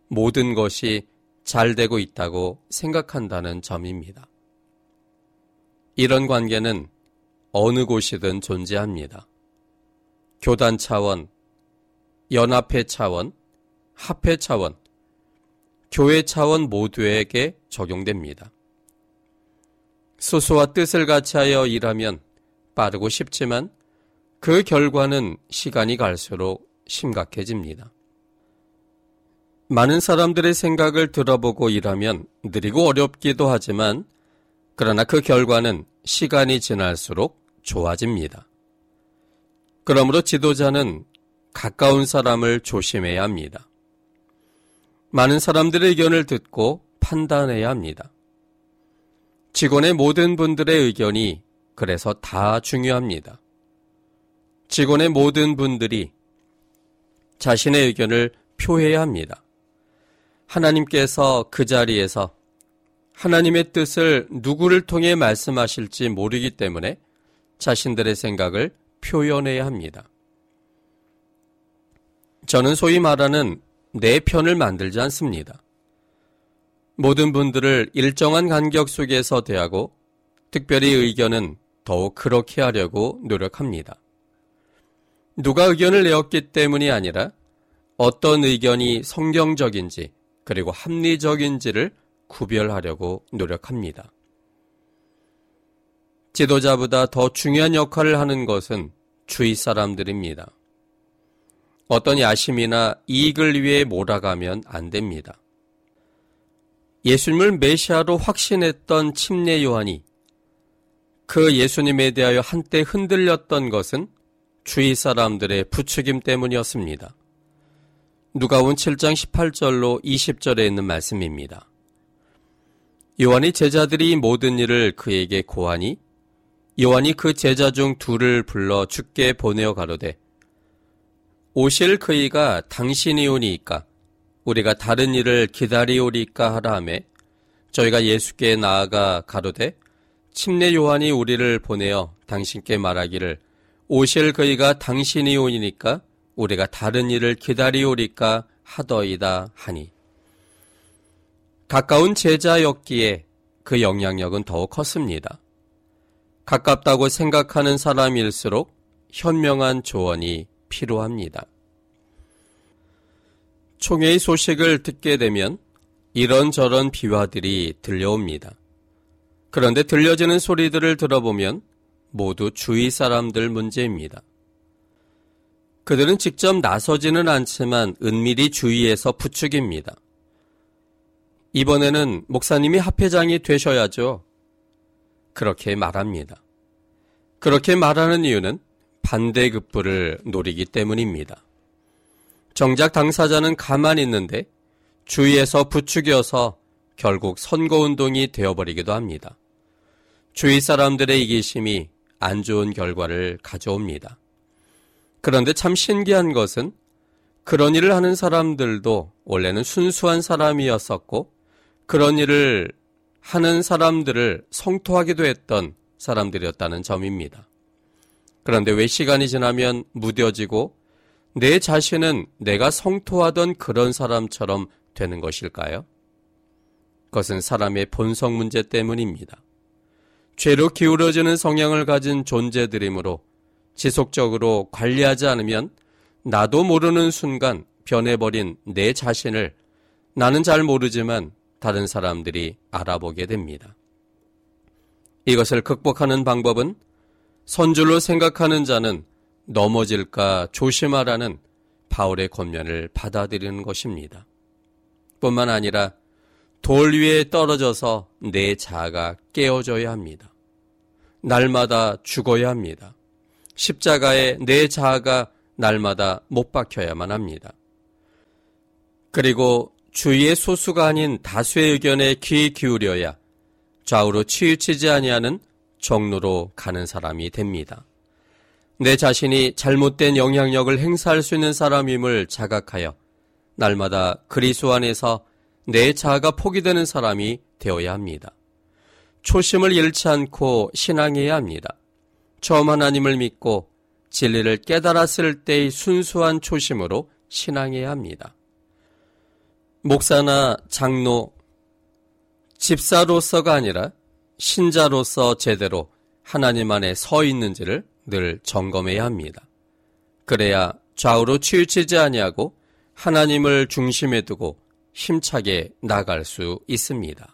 [0.09, 1.07] 모든 것이
[1.45, 4.27] 잘 되고 있다고 생각한다는 점입니다.
[5.95, 6.89] 이런 관계는
[7.53, 9.29] 어느 곳이든 존재합니다.
[10.43, 11.29] 교단 차원,
[12.33, 13.33] 연합회 차원,
[13.95, 14.75] 합회 차원,
[15.93, 18.51] 교회 차원 모두에게 적용됩니다.
[20.19, 22.19] 소수와 뜻을 같이 하여 일하면
[22.75, 23.71] 빠르고 쉽지만
[24.41, 27.94] 그 결과는 시간이 갈수록 심각해집니다.
[29.68, 34.05] 많은 사람들의 생각을 들어보고 일하면 느리고 어렵기도 하지만
[34.77, 38.46] 그러나 그 결과는 시간이 지날수록 좋아집니다.
[39.85, 41.05] 그러므로 지도자는
[41.55, 43.68] 가까운 사람을 조심해야 합니다.
[45.11, 48.11] 많은 사람들의 의견을 듣고 판단해야 합니다.
[49.53, 51.42] 직원의 모든 분들의 의견이
[51.74, 53.40] 그래서 다 중요합니다.
[54.68, 56.11] 직원의 모든 분들이
[57.38, 59.44] 자신의 의견을 표해야 합니다.
[60.47, 62.35] 하나님께서 그 자리에서
[63.15, 66.99] 하나님의 뜻을 누구를 통해 말씀하실지 모르기 때문에
[67.59, 70.09] 자신들의 생각을 표현해야 합니다.
[72.47, 73.61] 저는 소위 말하는
[73.93, 75.63] 내 편을 만들지 않습니다.
[76.97, 79.93] 모든 분들을 일정한 간격 속에서 대하고
[80.51, 84.01] 특별히 의견은 더욱 그렇게 하려고 노력합니다.
[85.37, 87.33] 누가 의견을 내었기 때문이 아니라
[87.97, 90.13] 어떤 의견이 성경적인지
[90.45, 91.95] 그리고 합리적인지를
[92.29, 94.13] 구별하려고 노력합니다.
[96.33, 98.93] 지도자보다 더 중요한 역할을 하는 것은
[99.27, 100.51] 주위 사람들입니다.
[101.89, 105.39] 어떤 야심이나 이익을 위해 몰아가면 안 됩니다.
[107.05, 110.03] 예수님을 메시아로 확신했던 침례 요한이
[111.27, 114.09] 그 예수님에 대하여 한때 흔들렸던 것은
[114.65, 117.15] 주위 사람들의 부추김 때문이었습니다.
[118.37, 121.70] 누가온 7장 18절로 20절에 있는 말씀입니다.
[123.23, 126.01] 요한이 제자들이 모든 일을 그에게 고하니
[126.83, 130.18] 요한이 그 제자 중 둘을 불러 죽게 보내어 가로되
[131.53, 133.87] 오실 그이가 당신이 오니까
[134.42, 137.07] 우리가 다른 일을 기다리오리까 하라 하매
[137.70, 139.77] 저희가 예수께 나아가 가로되
[140.33, 143.38] 침례 요한이 우리를 보내어 당신께 말하기를
[143.87, 146.03] 오실 그이가 당신이 오니니까
[146.37, 149.90] 우리가 다른 일을 기다리오리까 하더이다 하니
[151.68, 153.25] 가까운 제자였기에
[153.62, 155.40] 그 영향력은 더욱 컸습니다.
[156.44, 158.75] 가깝다고 생각하는 사람일수록
[159.12, 161.47] 현명한 조언이 필요합니다.
[163.79, 165.59] 총회의 소식을 듣게 되면
[166.12, 168.53] 이런저런 비화들이 들려옵니다.
[169.51, 171.62] 그런데 들려지는 소리들을 들어보면
[172.11, 174.23] 모두 주위 사람들 문제입니다.
[175.85, 179.94] 그들은 직접 나서지는 않지만 은밀히 주위에서 부추깁니다.
[181.53, 184.25] 이번에는 목사님이 합회장이 되셔야죠.
[185.35, 186.42] 그렇게 말합니다.
[187.38, 188.59] 그렇게 말하는 이유는
[189.03, 191.44] 반대급부를 노리기 때문입니다.
[192.55, 194.47] 정작 당사자는 가만히 있는데
[195.05, 196.57] 주위에서 부추겨서
[196.97, 199.37] 결국 선거운동이 되어버리기도 합니다.
[200.33, 204.18] 주위 사람들의 이기심이 안 좋은 결과를 가져옵니다.
[205.25, 206.73] 그런데 참 신기한 것은
[207.45, 211.33] 그런 일을 하는 사람들도 원래는 순수한 사람이었었고
[211.87, 212.71] 그런 일을
[213.21, 217.49] 하는 사람들을 성토하기도 했던 사람들이었다는 점입니다.
[218.43, 220.77] 그런데 왜 시간이 지나면 무뎌지고
[221.33, 225.87] 내 자신은 내가 성토하던 그런 사람처럼 되는 것일까요?
[227.07, 229.43] 그것은 사람의 본성 문제 때문입니다.
[230.37, 233.23] 죄로 기울어지는 성향을 가진 존재들이므로
[233.75, 235.71] 지속적으로 관리하지 않으면
[236.23, 239.55] 나도 모르는 순간 변해버린 내 자신을
[240.15, 243.75] 나는 잘 모르지만 다른 사람들이 알아보게 됩니다.
[245.27, 246.75] 이것을 극복하는 방법은
[247.47, 249.05] 선줄로 생각하는 자는
[249.47, 251.39] 넘어질까 조심하라는
[251.89, 254.27] 바울의 권면을 받아들이는 것입니다.
[255.21, 255.93] 뿐만 아니라
[256.63, 260.33] 돌 위에 떨어져서 내 자아가 깨어져야 합니다.
[261.21, 262.95] 날마다 죽어야 합니다.
[263.55, 267.53] 십자가에 내 자아가 날마다 못 박혀야만 합니다.
[269.11, 273.17] 그리고 주위의 소수가 아닌 다수의 의견에 귀 기울여야
[273.85, 275.38] 좌우로 치우치지 아니하는
[275.79, 277.85] 정로로 가는 사람이 됩니다.
[278.79, 282.95] 내 자신이 잘못된 영향력을 행사할 수 있는 사람임을 자각하여
[283.55, 285.25] 날마다 그리스도 안에서
[285.67, 288.35] 내 자아가 포기되는 사람이 되어야 합니다.
[289.23, 291.77] 초심을 잃지 않고 신앙해야 합니다.
[292.45, 293.71] 처음 하나님을 믿고
[294.11, 298.37] 진리를 깨달았을 때의 순수한 초심으로 신앙해야 합니다.
[299.81, 301.33] 목사나 장로,
[302.59, 303.93] 집사로서가 아니라
[304.37, 305.91] 신자로서 제대로
[306.23, 309.49] 하나님 안에 서 있는지를 늘 점검해야 합니다.
[310.27, 312.55] 그래야 좌우로 치우치지 아니하고
[312.93, 314.59] 하나님을 중심에 두고
[314.93, 317.27] 힘차게 나갈 수 있습니다.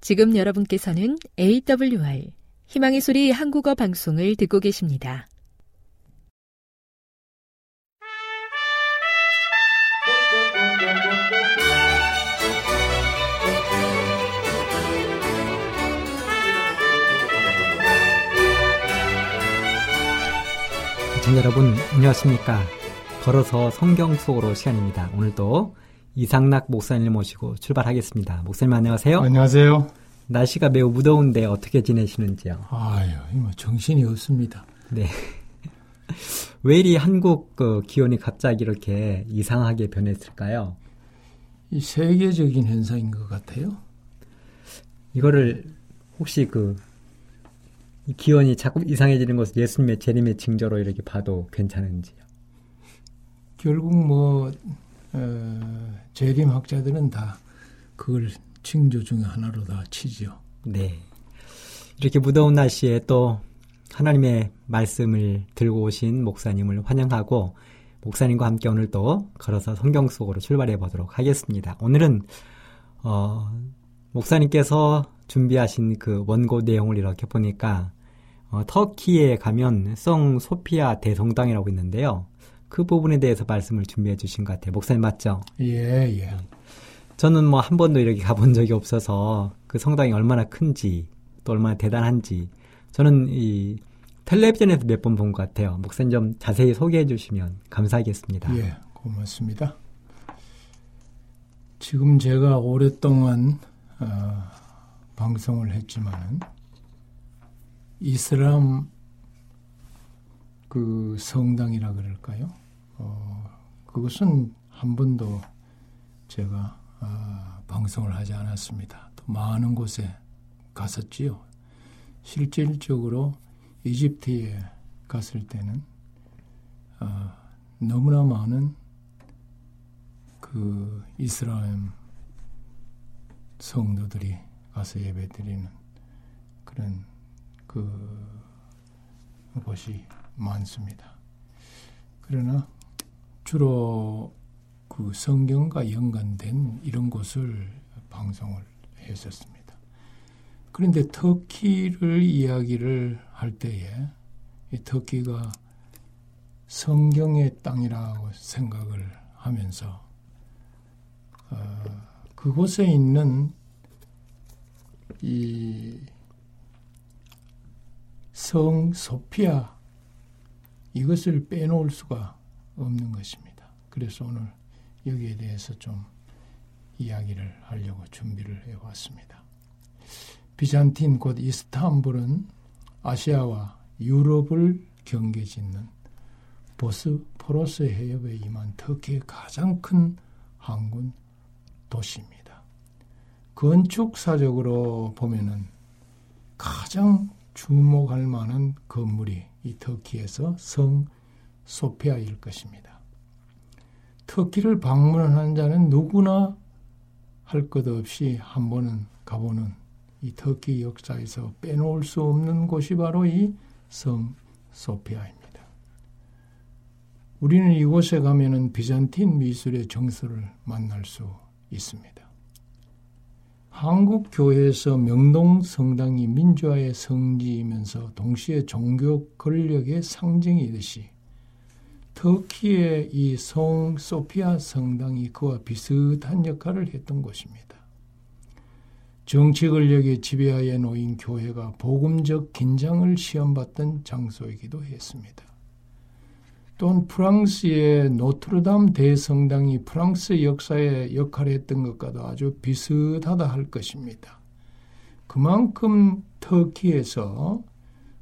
[0.00, 2.37] 지금 여러분께서는 AWR
[2.68, 5.26] 희망의 소리 한국어 방송을 듣고 계십니다.
[21.16, 22.60] 시청자 여러분 안녕하십니까?
[23.24, 25.10] 걸어서 성경 속으로 시간입니다.
[25.16, 25.74] 오늘도
[26.14, 28.42] 이상락 목사님 모시고 출발하겠습니다.
[28.44, 29.20] 목사님 안녕하세요.
[29.20, 32.66] 안녕하세요 날씨가 매우 무더운데 어떻게 지내시는지요?
[32.70, 34.64] 아유 뭐 정신이 없습니다.
[34.90, 35.06] 네
[36.62, 40.76] 왜 이리 한국 그 기온이 갑자기 이렇게 이상하게 변했을까요?
[41.70, 43.76] 이 세계적인 현상인 것 같아요.
[45.14, 45.64] 이거를
[46.18, 46.76] 혹시 그
[48.16, 52.16] 기온이 자꾸 이상해지는 것을 예수님의 재림의 징조로 이렇게 봐도 괜찮은지요?
[53.56, 54.50] 결국 뭐
[55.12, 57.38] 어, 재림학자들은 다
[57.96, 58.30] 그걸
[58.68, 60.38] 징조 중에 하나로 다 치죠.
[60.66, 60.98] 네.
[61.98, 63.40] 이렇게 무더운 날씨에 또
[63.94, 67.56] 하나님의 말씀을 들고 오신 목사님을 환영하고
[68.02, 71.78] 목사님과 함께 오늘 또 걸어서 성경 속으로 출발해 보도록 하겠습니다.
[71.80, 72.24] 오늘은
[73.04, 73.50] 어,
[74.12, 77.92] 목사님께서 준비하신 그 원고 내용을 이렇게 보니까
[78.50, 82.26] 어, 터키에 가면 성 소피아 대성당이라고 있는데요.
[82.68, 84.72] 그 부분에 대해서 말씀을 준비해 주신 것 같아요.
[84.72, 85.40] 목사님 맞죠?
[85.58, 86.36] 예, 예.
[87.18, 91.08] 저는 뭐 한 번도 이렇게 가본 적이 없어서 그 성당이 얼마나 큰지
[91.44, 92.48] 또 얼마나 대단한지
[92.92, 93.76] 저는 이
[94.24, 95.76] 텔레비전에서 몇 번 본 것 같아요.
[95.78, 98.56] 목사님 좀 자세히 소개해 주시면 감사하겠습니다.
[98.56, 99.76] 예, 고맙습니다.
[101.80, 103.58] 지금 제가 오랫동안
[104.00, 104.42] 어,
[105.16, 106.38] 방송을 했지만
[108.00, 108.88] 이슬람
[110.68, 112.48] 그 성당이라 그럴까요?
[112.98, 113.44] 어,
[113.86, 115.40] 그것은 한 번도
[116.28, 119.10] 제가 어, 방송을 하지 않았습니다.
[119.16, 120.16] 또 많은 곳에
[120.74, 121.44] 갔었지요.
[122.22, 123.34] 실질적으로
[123.84, 124.58] 이집트에
[125.06, 125.82] 갔을 때는
[127.00, 127.32] 어,
[127.78, 128.74] 너무나 많은
[130.40, 131.78] 그 이스라엘
[133.58, 134.36] 성도들이
[134.72, 135.68] 가서 예배 드리는
[136.64, 137.04] 그런
[137.66, 138.38] 그
[139.64, 140.04] 곳이
[140.36, 141.16] 많습니다.
[142.20, 142.66] 그러나
[143.44, 144.32] 주로
[144.88, 147.70] 그 성경과 연관된 이런 곳을
[148.10, 148.62] 방송을
[148.98, 149.74] 했었습니다.
[150.72, 154.08] 그런데 터키를 이야기를 할 때에
[154.72, 155.52] 이 터키가
[156.66, 160.04] 성경의 땅이라고 생각을 하면서
[161.50, 161.84] 어,
[162.34, 163.52] 그곳에 있는
[165.22, 166.00] 이
[168.38, 169.76] 성 소피아
[170.94, 172.38] 이것을 빼놓을 수가
[172.76, 173.66] 없는 것입니다.
[173.90, 174.52] 그래서 오늘
[175.06, 176.04] 여기에 대해서 좀
[176.98, 179.42] 이야기를 하려고 준비를 해왔습니다.
[180.56, 182.48] 비잔틴 곧 이스탄불은
[183.02, 185.88] 아시아와 유럽을 경계짓는
[186.76, 190.16] 보스포러스 해협에 임한 터키의 가장 큰
[190.58, 191.12] 항군
[191.88, 192.62] 도시입니다.
[193.54, 195.66] 건축사적으로 보면은
[196.56, 201.06] 가장 주목할 만한 건물이 이 터키에서 성
[201.64, 202.97] 소피아일 것입니다.
[204.28, 206.56] 터키를 방문하는 자는 누구나
[207.44, 209.72] 할 것 없이 한 번은 가보는
[210.20, 214.34] 이 터키 역사에서 빼놓을 수 없는 곳이 바로 이성
[214.72, 215.48] 소피아입니다.
[217.40, 221.24] 우리는 이곳에 가면은 비잔틴 미술의 정서를 만날 수
[221.70, 222.28] 있습니다.
[223.70, 231.08] 한국 교회에서 명동 성당이 민주화의 성지이면서 동시에 종교 권력의 상징이듯이
[232.18, 237.78] 터키의 이 성 소피아 성당이 그와 비슷한 역할을 했던 곳입니다.
[239.24, 245.44] 정치 권력의 지배하에 놓인 교회가 복음적 긴장을 시험받던 장소이기도 했습니다.
[246.76, 254.40] 또한 프랑스의 노트르담 대성당이 프랑스 역사에 역할을 했던 것과도 아주 비슷하다 할 것입니다.
[255.28, 257.62] 그만큼 터키에서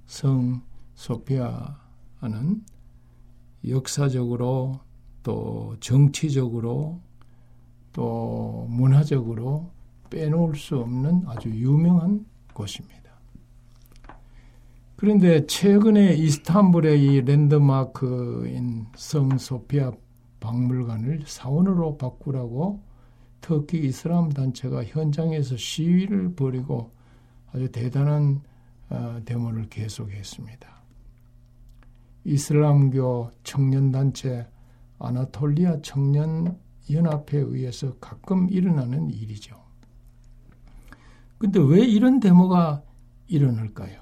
[0.05, 0.61] 성
[0.97, 2.63] 소피아는
[3.67, 4.81] 역사적으로
[5.23, 7.01] 또 정치적으로
[7.93, 9.71] 또 문화적으로
[10.11, 12.97] 빼놓을 수 없는 아주 유명한 곳입니다.
[14.97, 19.93] 그런데 최근에 이스탄불의 이 랜드마크인 성 소피아
[20.41, 22.81] 박물관을 사원으로 바꾸라고
[23.41, 26.93] 터키 이슬람 단체가 현장에서 시위를 벌이고
[27.53, 28.43] 아주 대단한
[28.89, 30.76] 어, 데모를 계속했습니다.
[32.27, 34.49] 이슬람교 청년단체
[34.99, 39.57] 아나톨리아 청년연합회에 의해서 가끔 일어나는 일이죠.
[41.39, 42.83] 근데 왜 이런 데모가
[43.29, 44.01] 일어날까요?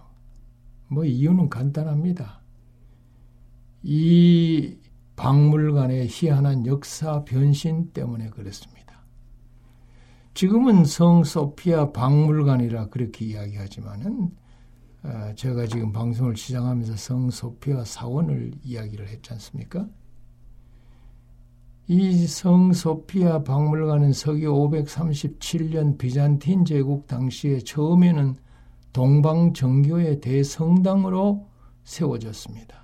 [0.88, 2.40] 뭐 이유는 간단합니다.
[3.82, 4.78] 이
[5.16, 9.04] 박물관의 희한한 역사 변신 때문에 그렇습니다.
[10.32, 14.30] 지금은 성 소피아 박물관이라 그렇게 이야기하지만은
[15.04, 19.86] 어, 제가 지금 방송을 시작하면서 성 소피아 사원을 이야기를 했지 않습니까?
[21.86, 28.36] 이 성소피아 박물관은 서기 537년 비잔틴 제국 당시에 처음에는
[28.94, 31.46] 동방 정교의 대성당으로
[31.82, 32.82] 세워졌습니다.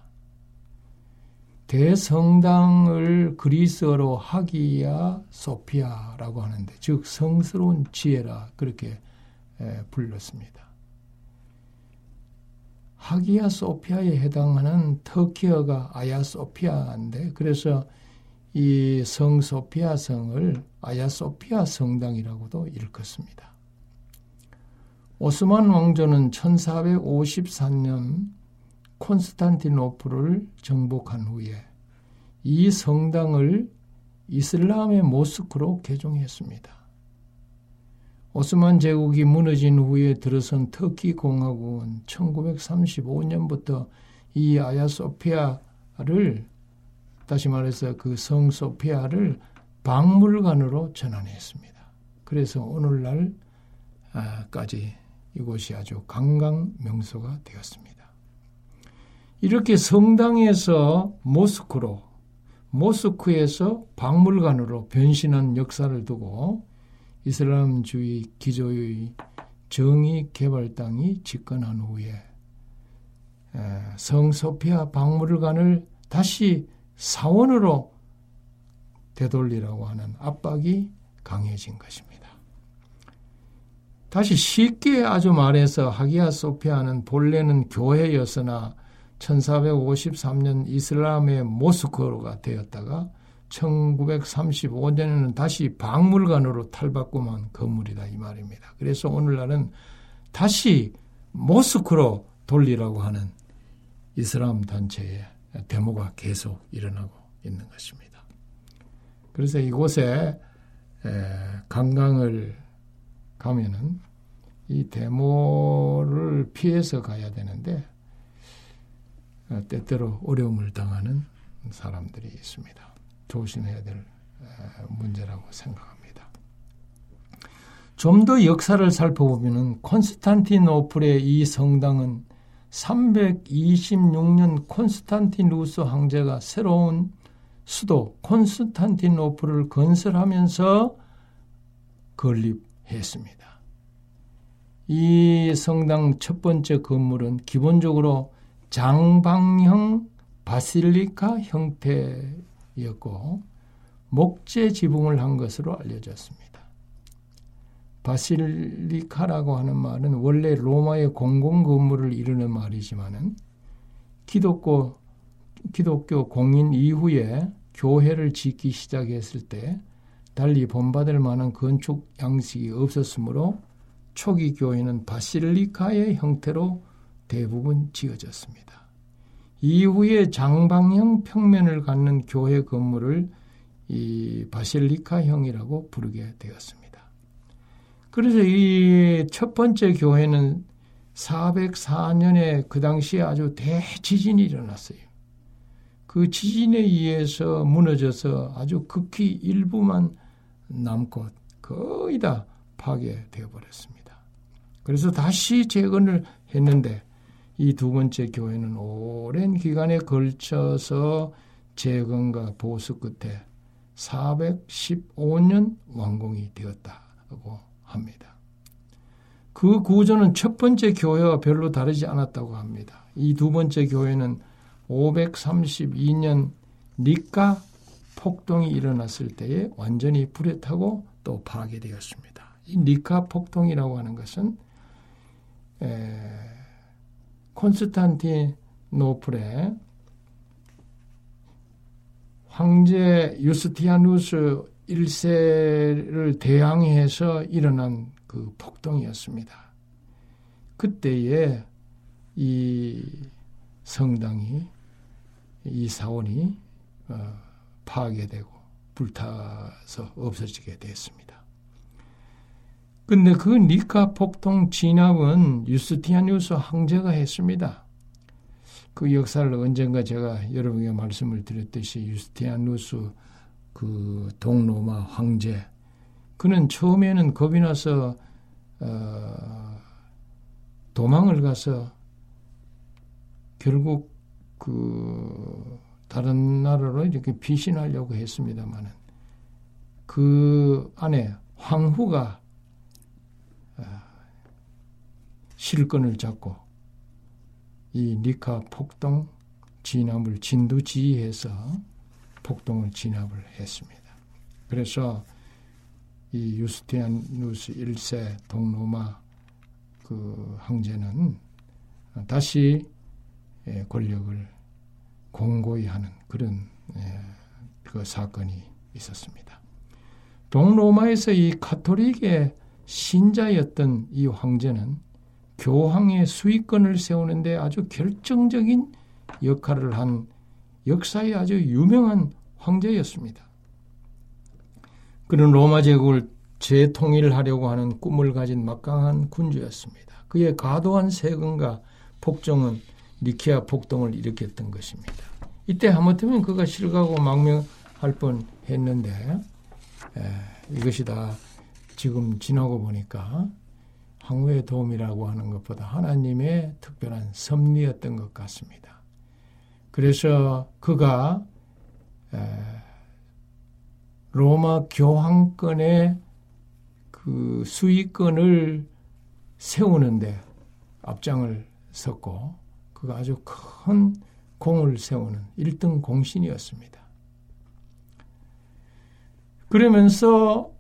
[1.67, 9.01] 대성당을 그리스어로 하기야 소피아라고 하는데 즉 성스러운 지혜라 그렇게
[9.91, 10.70] 불렀습니다.
[13.01, 17.87] 하기야 소피아에 해당하는 터키어가 아야 소피아인데 그래서
[18.53, 23.55] 이 성 소피아 성을 아야 소피아 성당이라고도 일컫습니다.
[25.19, 28.29] 오스만 왕조는 1454년
[28.99, 31.65] 콘스탄티노플을 정복한 후에
[32.43, 33.71] 이 성당을
[34.29, 36.80] 이슬람의 모스크로 개종했습니다.
[38.33, 43.89] 오스만 제국이 무너진 후에 들어선 터키 공화국은 1935년부터
[44.35, 46.47] 이 아야소피아를
[47.27, 49.41] 다시 말해서 그 성 소피아를
[49.83, 51.75] 박물관으로 전환했습니다.
[52.25, 53.35] 그래서 오늘날까지
[55.35, 57.91] 이곳이 아주 관광 명소가 되었습니다.
[59.41, 62.03] 이렇게 성당에서 모스크로,
[62.71, 66.70] 모스크에서 박물관으로 변신한 역사를 두고
[67.25, 69.15] 이슬람주의 기조의
[69.69, 72.15] 정의 개발당이 집권한 후에
[73.97, 77.93] 성소피아 박물관을 다시 사원으로
[79.15, 80.91] 되돌리라고 하는 압박이
[81.23, 82.29] 강해진 것입니다.
[84.09, 88.75] 다시 쉽게 아주 말해서 하기야 소피아는 본래는 교회였으나
[89.21, 93.09] 1453년 이슬람의 모스크가 되었다가
[93.51, 98.75] 1935년에는 다시 박물관으로 탈바꿈한 건물이다 이 말입니다.
[98.79, 99.71] 그래서 오늘날은
[100.33, 100.93] 다시
[101.33, 103.31] 모스크로 돌리라고 하는
[104.17, 105.27] 이슬람 단체의
[105.69, 107.11] 데모가 계속 일어나고
[107.45, 108.23] 있는 것입니다.
[109.33, 110.41] 그래서 이곳에
[111.69, 112.57] 관광을
[113.39, 114.01] 가면은
[114.69, 117.85] 이 데모를 피해서 가야 되는데
[119.49, 121.25] 어, 때때로 어려움을 당하는
[121.71, 122.90] 사람들이 있습니다.
[123.31, 124.05] 조심해야 될
[124.89, 126.29] 문제라고 생각합니다.
[127.97, 132.25] 좀 더 역사를 살펴보면 콘스탄티노플의 이 성당은
[132.71, 137.13] 326년 콘스탄티누스 황제가 새로운
[137.65, 140.97] 수도 콘스탄티노플을 건설하면서
[142.17, 143.41] 건립했습니다.
[144.89, 148.33] 이 성당 첫 번째 건물은 기본적으로
[148.71, 150.09] 장방형
[150.45, 152.35] 바실리카 형태
[152.79, 153.43] 였고
[154.09, 156.51] 목재 지붕을 한 것으로 알려졌습니다.
[158.03, 163.37] 바실리카라고 하는 말은 원래 로마의 공공 건물을 이루는 말이지만은
[164.27, 164.99] 기독교
[165.73, 169.81] 기독교 공인 이후에 교회를 짓기 시작했을 때
[170.35, 173.61] 달리 본받을 만한 건축 양식이 없었으므로
[174.15, 176.83] 초기 교회는 바실리카의 형태로
[177.29, 178.80] 대부분 지어졌습니다.
[179.61, 183.29] 이후에 장방형 평면을 갖는 교회 건물을
[183.89, 187.01] 이 바실리카형이라고 부르게 되었습니다.
[188.11, 190.65] 그래서 이 첫 번째 교회는
[191.15, 194.99] 404년에 그 당시에 아주 대지진이 일어났어요.
[196.07, 200.17] 그 지진에 의해서 무너져서 아주 극히 일부만
[200.69, 201.29] 남고
[201.61, 202.47] 거의 다
[202.79, 204.17] 파괴되어 버렸습니다.
[204.83, 207.03] 그래서 다시 재건을 했는데
[207.61, 211.33] 이 두 번째 교회는 오랜 기간에 걸쳐서
[211.77, 213.43] 재건과 보수 끝에
[213.97, 218.35] 415년 완공이 되었다고 합니다.
[219.53, 223.05] 그 구조는 첫 번째 교회와 별로 다르지 않았다고 합니다.
[223.15, 224.41] 이 두 번째 교회는
[224.89, 226.53] 532년
[226.99, 227.61] 니까
[228.17, 232.43] 폭동이 일어났을 때에 완전히 불에 타고 또 파괴되었습니다.
[232.65, 234.57] 이 니카 폭동이라고 하는 것은
[235.83, 236.60] 에,
[237.55, 238.57] 콘스탄티노플의
[242.47, 249.55] 황제 유스티아누스 1세를 대항해서 일어난 그 폭동이었습니다.
[250.77, 251.65] 그때에
[252.37, 253.03] 이
[253.85, 254.67] 성당이
[255.65, 256.57] 이 사원이
[257.09, 257.39] 어,
[257.85, 258.49] 파괴되고
[258.95, 261.30] 불타서 없어지게 됐습니다.
[263.11, 267.85] 근데 그 니카 폭동 진압은 유스티아니우스 황제가 했습니다.
[268.95, 273.11] 그 역사를 언젠가 제가 여러분에게 말씀을 드렸듯이 유스티아누스
[273.73, 275.61] 그 동로마 황제
[276.37, 278.17] 그는 처음에는 겁이 나서
[278.79, 279.77] 어,
[280.95, 281.91] 도망을 가서
[283.59, 284.15] 결국
[284.57, 288.89] 그 다른 나라로 이렇게 피신하려고 했습니다만은
[290.07, 292.41] 그 안에 황후가 어,
[295.57, 296.57] 실권을 잡고
[297.93, 299.29] 이 니카 폭동
[299.83, 301.51] 진압을 진두지휘해서
[302.43, 304.01] 폭동을 진압을 했습니다.
[304.69, 305.25] 그래서
[306.33, 309.21] 이 유스티아누스 1세 동로마
[310.05, 311.39] 그 황제는
[312.27, 312.89] 다시
[313.67, 314.49] 예, 권력을
[315.31, 317.21] 공고히 하는 그런 예,
[317.85, 318.63] 그 사건이
[318.95, 319.61] 있었습니다.
[320.51, 322.57] 동로마에서 이 카톨릭의
[322.91, 324.99] 신자였던 이 황제는
[325.59, 328.93] 교황의 수익권을 세우는데 아주 결정적인
[329.45, 330.27] 역할을 한
[330.89, 333.45] 역사에 아주 유명한 황제였습니다.
[335.29, 336.29] 그는 로마 제국을
[336.59, 340.25] 재통일하려고 하는 꿈을 가진 막강한 군주였습니다.
[340.27, 341.81] 그의 과도한 세금과
[342.21, 342.81] 폭정은
[343.23, 345.13] 니키아 폭동을 일으켰던 것입니다.
[345.69, 349.11] 이때 하마터면 그가 실가고 망명할 뻔 했는데
[350.17, 350.23] 에,
[350.73, 351.37] 이것이 다
[352.01, 353.47] 지금 지나고 보니까
[354.21, 359.03] 항우의 도움이라고 하는 것보다 하나님의 특별한 섭리였던 것 같습니다.
[359.91, 361.45] 그래서 그가
[364.33, 366.17] 로마 교황권의
[367.11, 368.89] 그 수익권을
[369.59, 370.41] 세우는데
[371.03, 372.55] 앞장을 섰고
[372.95, 374.17] 그가 아주 큰
[374.57, 376.99] 공을 세우는 1등 공신이었습니다.
[379.69, 380.80] 그러면서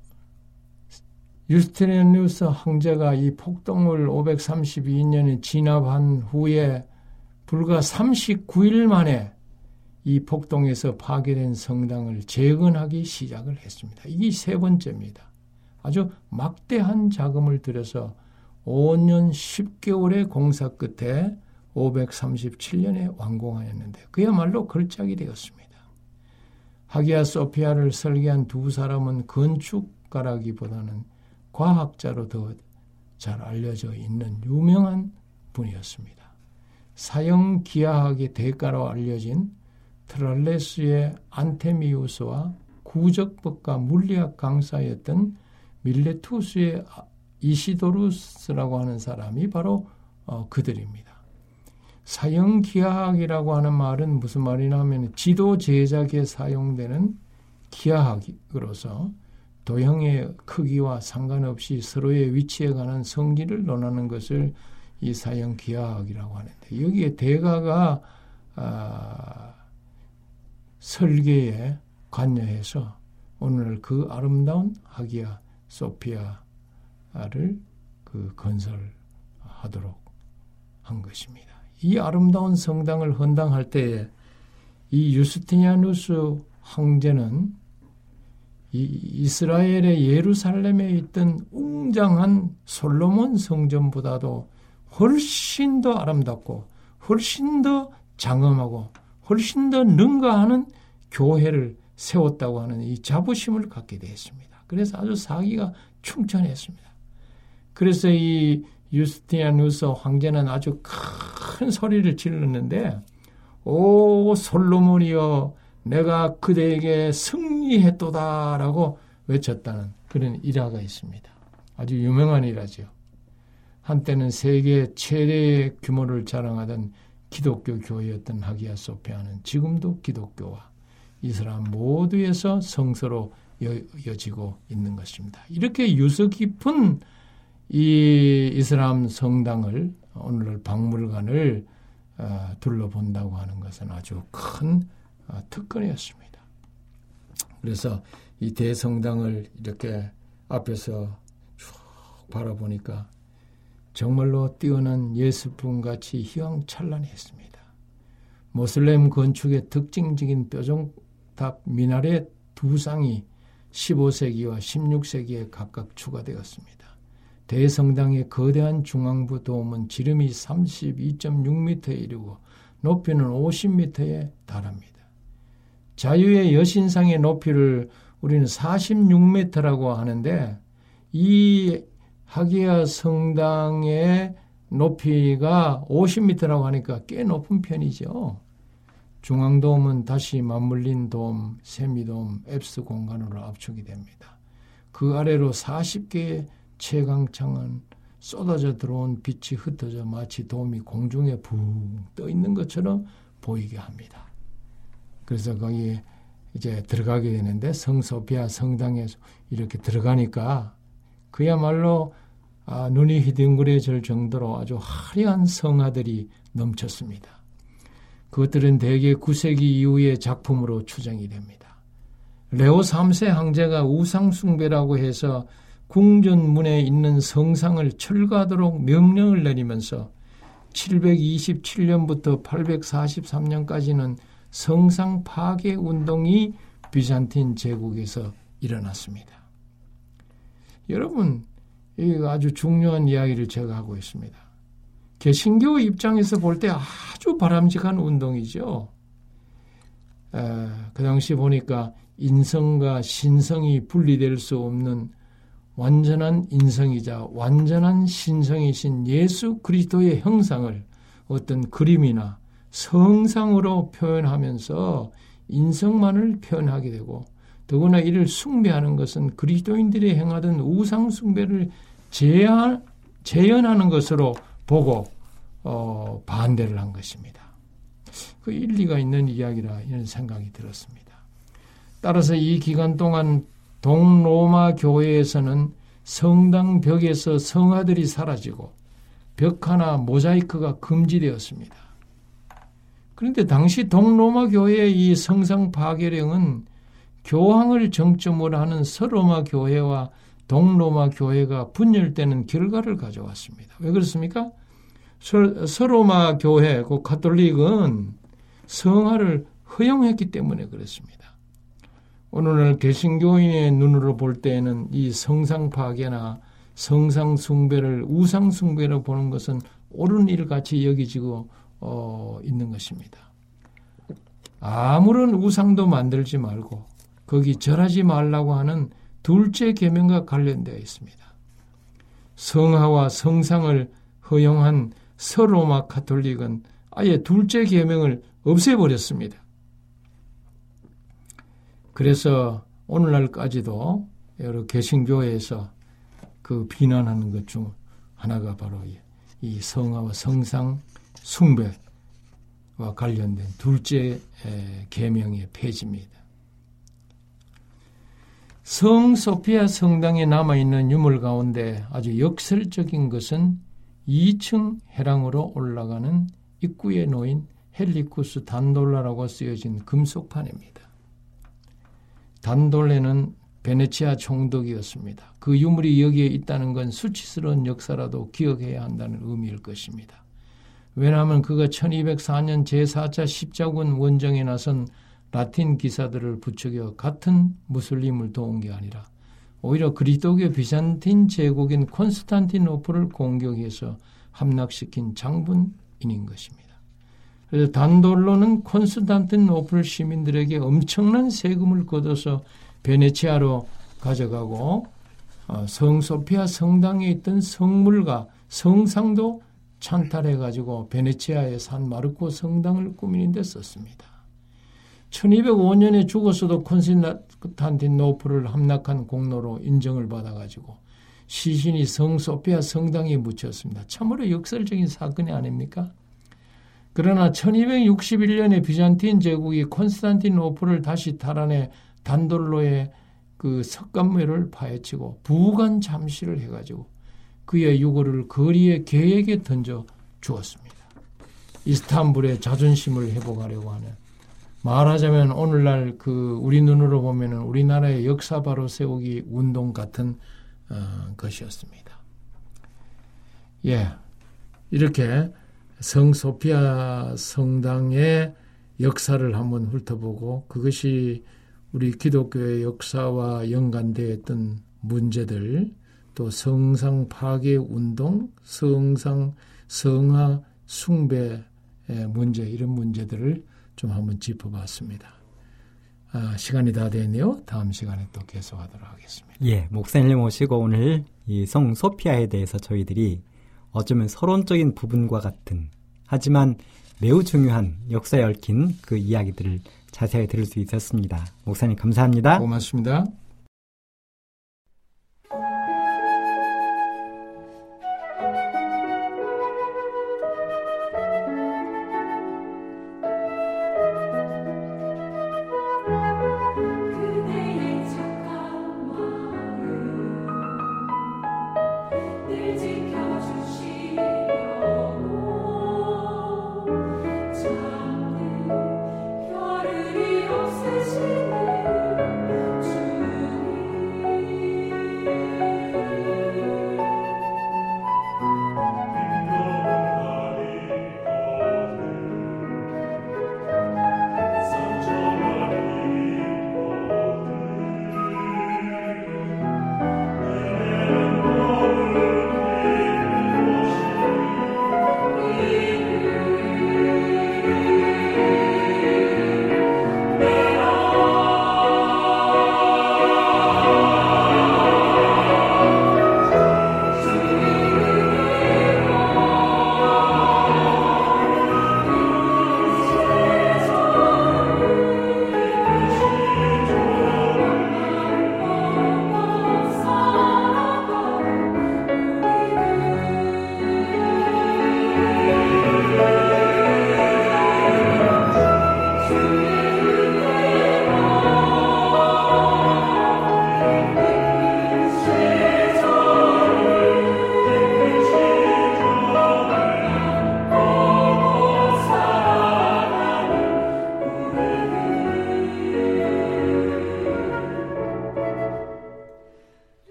[1.50, 6.86] 유스티니누스 황제가 이 폭동을 532년에 진압한 후에
[7.44, 9.32] 불과 39일 만에
[10.04, 14.04] 이 폭동에서 파괴된 성당을 재건하기 시작을 했습니다.
[14.06, 15.24] 이게 세 번째입니다.
[15.82, 18.14] 아주 막대한 자금을 들여서
[18.64, 21.36] 5년 10개월의 공사 끝에
[21.74, 25.68] 537년에 완공하였는데 그야말로 걸작이 되었습니다.
[26.86, 31.09] 하기야 소피아를 설계한 두 사람은 건축가라기보다는
[31.60, 32.54] 과학자로 더
[33.20, 35.12] 잘 알려져 있는 유명한
[35.52, 36.24] 분이었습니다.
[36.94, 39.52] 사형 기하학의 대가로 알려진
[40.08, 45.36] 트랄레스의 안테미우스와 구적법과 물리학 강사였던
[45.82, 46.82] 밀레투스의
[47.42, 49.86] 이시도루스라고 하는 사람이 바로
[50.24, 51.12] 어, 그들입니다.
[52.04, 57.18] 사형 기하학이라고 하는 말은 무슨 말이냐면 지도 제작에 사용되는
[57.70, 59.10] 기하학으로서
[59.70, 64.52] 도형의 크기와 상관없이 서로의 위치에 관한 성질을 논하는 것을
[65.00, 68.02] 이 사형 기하학이라고 하는데 여기에 대가가
[68.56, 69.54] 아,
[70.80, 71.78] 설계에
[72.10, 72.98] 관여해서
[73.38, 76.36] 오늘 그 아름다운 하기야 소피아를
[78.02, 78.90] 그 건설하도록
[80.82, 81.46] 한 것입니다.
[81.80, 84.08] 이 아름다운 성당을 헌당할 때에
[84.90, 87.54] 이 유스티니아누스 황제는
[88.72, 94.48] 이 이스라엘의 예루살렘에 있던 웅장한 솔로몬 성전보다도
[94.98, 96.64] 훨씬 더 아름답고
[97.08, 98.88] 훨씬 더 장엄하고
[99.28, 100.66] 훨씬 더 능가하는
[101.10, 104.64] 교회를 세웠다고 하는 이 자부심을 갖게 되었습니다.
[104.66, 106.88] 그래서 아주 사기가 충천했습니다.
[107.72, 113.00] 그래서 이 유스티아누스 황제는 아주 큰 소리를 질렀는데
[113.64, 121.30] 오 솔로몬이여 내가 그대에게 승리했도다라고 외쳤다는 그런 일화가 있습니다.
[121.76, 122.88] 아주 유명한 일화죠.
[123.82, 126.92] 한때는 세계 최대의 규모를 자랑하던
[127.30, 130.68] 기독교 교회였던 하기야 소피아는 지금도 기독교와
[131.22, 133.32] 이슬람 모두에서 성서로
[134.06, 135.40] 여지고 있는 것입니다.
[135.48, 137.00] 이렇게 유서 깊은
[137.68, 141.66] 이 이슬람 성당을 오늘 박물관을
[142.18, 144.99] 어, 둘러본다고 하는 것은 아주 큰 어,
[145.50, 146.40] 특권이었습니다.
[147.60, 148.02] 그래서
[148.38, 150.10] 이 대성당을 이렇게
[150.48, 151.18] 앞에서
[151.56, 151.74] 쭉
[152.30, 153.08] 바라보니까
[153.92, 157.60] 정말로 뛰어난 예술품 같이 휘황찬란했습니다.
[158.52, 163.24] 모슬렘 건축의 특징적인 뼈종탑 미나렛 두 쌍이
[163.70, 166.80] 15세기와 16세기에 각각 추가되었습니다.
[167.46, 172.38] 대성당의 거대한 중앙부 도움은 지름이 32.6m에 이르고
[172.80, 174.89] 높이는 50m에 달합니다.
[176.00, 177.90] 자유의 여신상의 높이를
[178.22, 180.58] 우리는 46m라고 하는데
[181.12, 181.78] 이
[182.24, 184.34] 하기야 성당의
[184.70, 188.40] 높이가 50m라고 하니까 꽤 높은 편이죠.
[189.20, 194.38] 중앙돔은 다시 맞물린 돔, 세미돔, 앱스 공간으로 압축이 됩니다.
[194.92, 196.46] 그 아래로 40개의
[196.78, 197.82] 채광창은
[198.20, 203.04] 쏟아져 들어온 빛이 흩어져 마치 돔이 공중에 붕 떠 있는 것처럼
[203.42, 204.29] 보이게 합니다.
[205.30, 205.96] 그래서 거기
[206.54, 209.06] 이제 들어가게 되는데 성소피아 성당에
[209.50, 210.74] 이렇게 들어가니까
[211.30, 212.12] 그야말로
[212.66, 217.30] 아, 눈이 휘둥그레질 정도로 아주 화려한 성화들이 넘쳤습니다.
[218.30, 221.76] 그것들은 대개 9세기 이후의 작품으로 추정이 됩니다.
[222.50, 225.46] 레오 3세 황제가 우상숭배라고 해서
[225.86, 230.10] 궁전문에 있는 성상을 철거하도록 명령을 내리면서
[230.72, 234.16] 727년부터 843년까지는
[234.50, 236.54] 성상 파괴 운동이
[236.90, 239.32] 비잔틴 제국에서 일어났습니다.
[240.88, 241.44] 여러분,
[241.96, 244.36] 이 아주 중요한 이야기를 제가 하고 있습니다.
[245.20, 248.88] 개신교 입장에서 볼 때 아주 바람직한 운동이죠.
[250.34, 255.10] 에, 그 당시 보니까 인성과 신성이 분리될 수 없는
[255.76, 260.84] 완전한 인성이자 완전한 신성이신 예수 그리스도의 형상을
[261.28, 262.39] 어떤 그림이나
[262.70, 265.12] 성상으로 표현하면서
[265.48, 267.24] 인성만을 표현하게 되고
[267.66, 271.70] 더구나 이를 숭배하는 것은 그리스도인들이 행하던 우상 숭배를
[272.10, 272.84] 제한,
[273.22, 274.34] 재현하는 것으로
[274.66, 275.06] 보고
[275.62, 277.40] 어, 반대를 한 것입니다.
[278.42, 281.12] 그 일리가 있는 이야기라 이런 생각이 들었습니다.
[282.00, 283.46] 따라서 이 기간 동안
[283.82, 285.72] 동로마 교회에서는
[286.04, 288.72] 성당 벽에서 성화들이 사라지고
[289.36, 291.76] 벽 하나 모자이크가 금지되었습니다.
[293.20, 296.64] 그런데 당시 동로마 교회의 이 성상 파괴령은
[297.24, 300.08] 교황을 정점으로 하는 서로마 교회와
[300.48, 303.74] 동로마 교회가 분열되는 결과를 가져왔습니다.
[303.80, 304.50] 왜 그렇습니까?
[305.18, 308.14] 서, 로마 교회, 그 가톨릭은
[308.66, 311.36] 성화를 허용했기 때문에 그렇습니다.
[312.30, 316.40] 오늘날 개신교인의 눈으로 볼 때에는 이 성상 파괴나
[316.74, 319.60] 성상 숭배를 우상 숭배로 보는 것은
[319.90, 323.18] 옳은 일 같이 여기지고 어, 있는 것입니다.
[324.60, 326.84] 아무런 우상도 만들지 말고
[327.26, 328.90] 거기 절하지 말라고 하는
[329.22, 331.18] 둘째 계명과 관련되어 있습니다.
[332.36, 333.90] 성화와 성상을
[334.30, 339.38] 허용한 서로마 카톨릭은 아예 둘째 계명을 없애버렸습니다.
[341.92, 344.08] 그래서 오늘날까지도
[344.40, 345.70] 여러 개신교회에서
[346.42, 347.72] 그 비난하는 것 중
[348.14, 348.78] 하나가 바로
[349.40, 350.80] 이 성화와 성상
[351.22, 354.20] 숭배와 관련된 둘째
[354.90, 356.20] 계명의 폐지입니다.
[358.62, 363.58] 성 소피아 성당에 남아 있는 유물 가운데 아주 역설적인 것은
[364.06, 366.28] 2층 해랑으로 올라가는
[366.60, 367.46] 입구에 놓인
[367.78, 370.80] 헬리쿠스 단돌라라고 쓰여진 금속판입니다.
[372.42, 375.34] 단돌레는 베네치아 총독이었습니다.
[375.38, 380.24] 그 유물이 여기에 있다는 건 수치스러운 역사라도 기억해야 한다는 의미일 것입니다.
[380.94, 384.86] 왜냐하면 그가 1204년 제4차 십자군 원정에 나선
[385.32, 389.04] 라틴 기사들을 부추겨 같은 무슬림을 도운 게 아니라
[389.62, 393.96] 오히려 그리스도교 비잔틴 제국인 콘스탄티노플을 공격해서
[394.32, 396.70] 함락시킨 장군인인 것입니다.
[397.48, 402.42] 그래서 단돌로는 콘스탄티노플 시민들에게 엄청난 세금을 걷어서
[402.82, 403.68] 베네치아로
[404.00, 404.86] 가져가고
[405.48, 409.42] 어, 성소피아 성당에 있던 성물과 성상도
[409.80, 414.06] 찬탈해 가지고 베네치아의 산 마르코 성당을 꾸미는 데 썼습니다.
[415.10, 420.76] 1205년에 죽었어도 콘스탄티노플을 함락한 공로로 인정을 받아 가지고
[421.26, 423.82] 시신이 성 소피아 성당에 묻혔습니다.
[423.86, 425.92] 참으로 역설적인 사건이 아닙니까?
[426.92, 431.70] 그러나 1261년에 비잔틴 제국이 콘스탄티노플을 다시 탈환해
[432.02, 432.90] 단돌로의
[433.36, 436.86] 그 석간묘를 파헤치고 부관 잠시를 해가지고
[437.50, 439.84] 그의 유골을 거리의 개에게 던져
[440.20, 440.76] 주었습니다.
[441.64, 443.88] 이스탄불의 자존심을 회복하려고 하는
[444.62, 450.16] 말하자면 오늘날 그 우리 눈으로 보면은 우리나라의 역사 바로 세우기 운동 같은
[450.68, 451.98] 어, 것이었습니다.
[453.66, 453.88] 예,
[454.70, 455.32] 이렇게
[455.80, 458.32] 성 소피아 성당의
[458.78, 461.24] 역사를 한번 훑어보고 그것이
[461.72, 465.79] 우리 기독교의 역사와 연관되었던 문제들
[466.20, 469.32] 또 성상 파괴 운동, 성상
[469.68, 471.42] 성화 숭배
[472.08, 473.42] 문제 이런 문제들을
[473.74, 475.08] 좀 한번 짚어봤습니다.
[476.12, 477.40] 아, 시간이 다 됐네요.
[477.46, 479.34] 다음 시간에 또 계속하도록 하겠습니다.
[479.46, 483.22] 예, 목사님 모시고 오늘 이 성 소피아에 대해서 저희들이
[483.70, 485.70] 어쩌면 서론적인 부분과 같은
[486.06, 486.56] 하지만
[487.00, 489.60] 매우 중요한 역사에 얽힌 그 이야기들을
[489.90, 491.24] 자세히 들을 수 있었습니다.
[491.46, 492.40] 목사님 감사합니다.
[492.40, 493.06] 고맙습니다.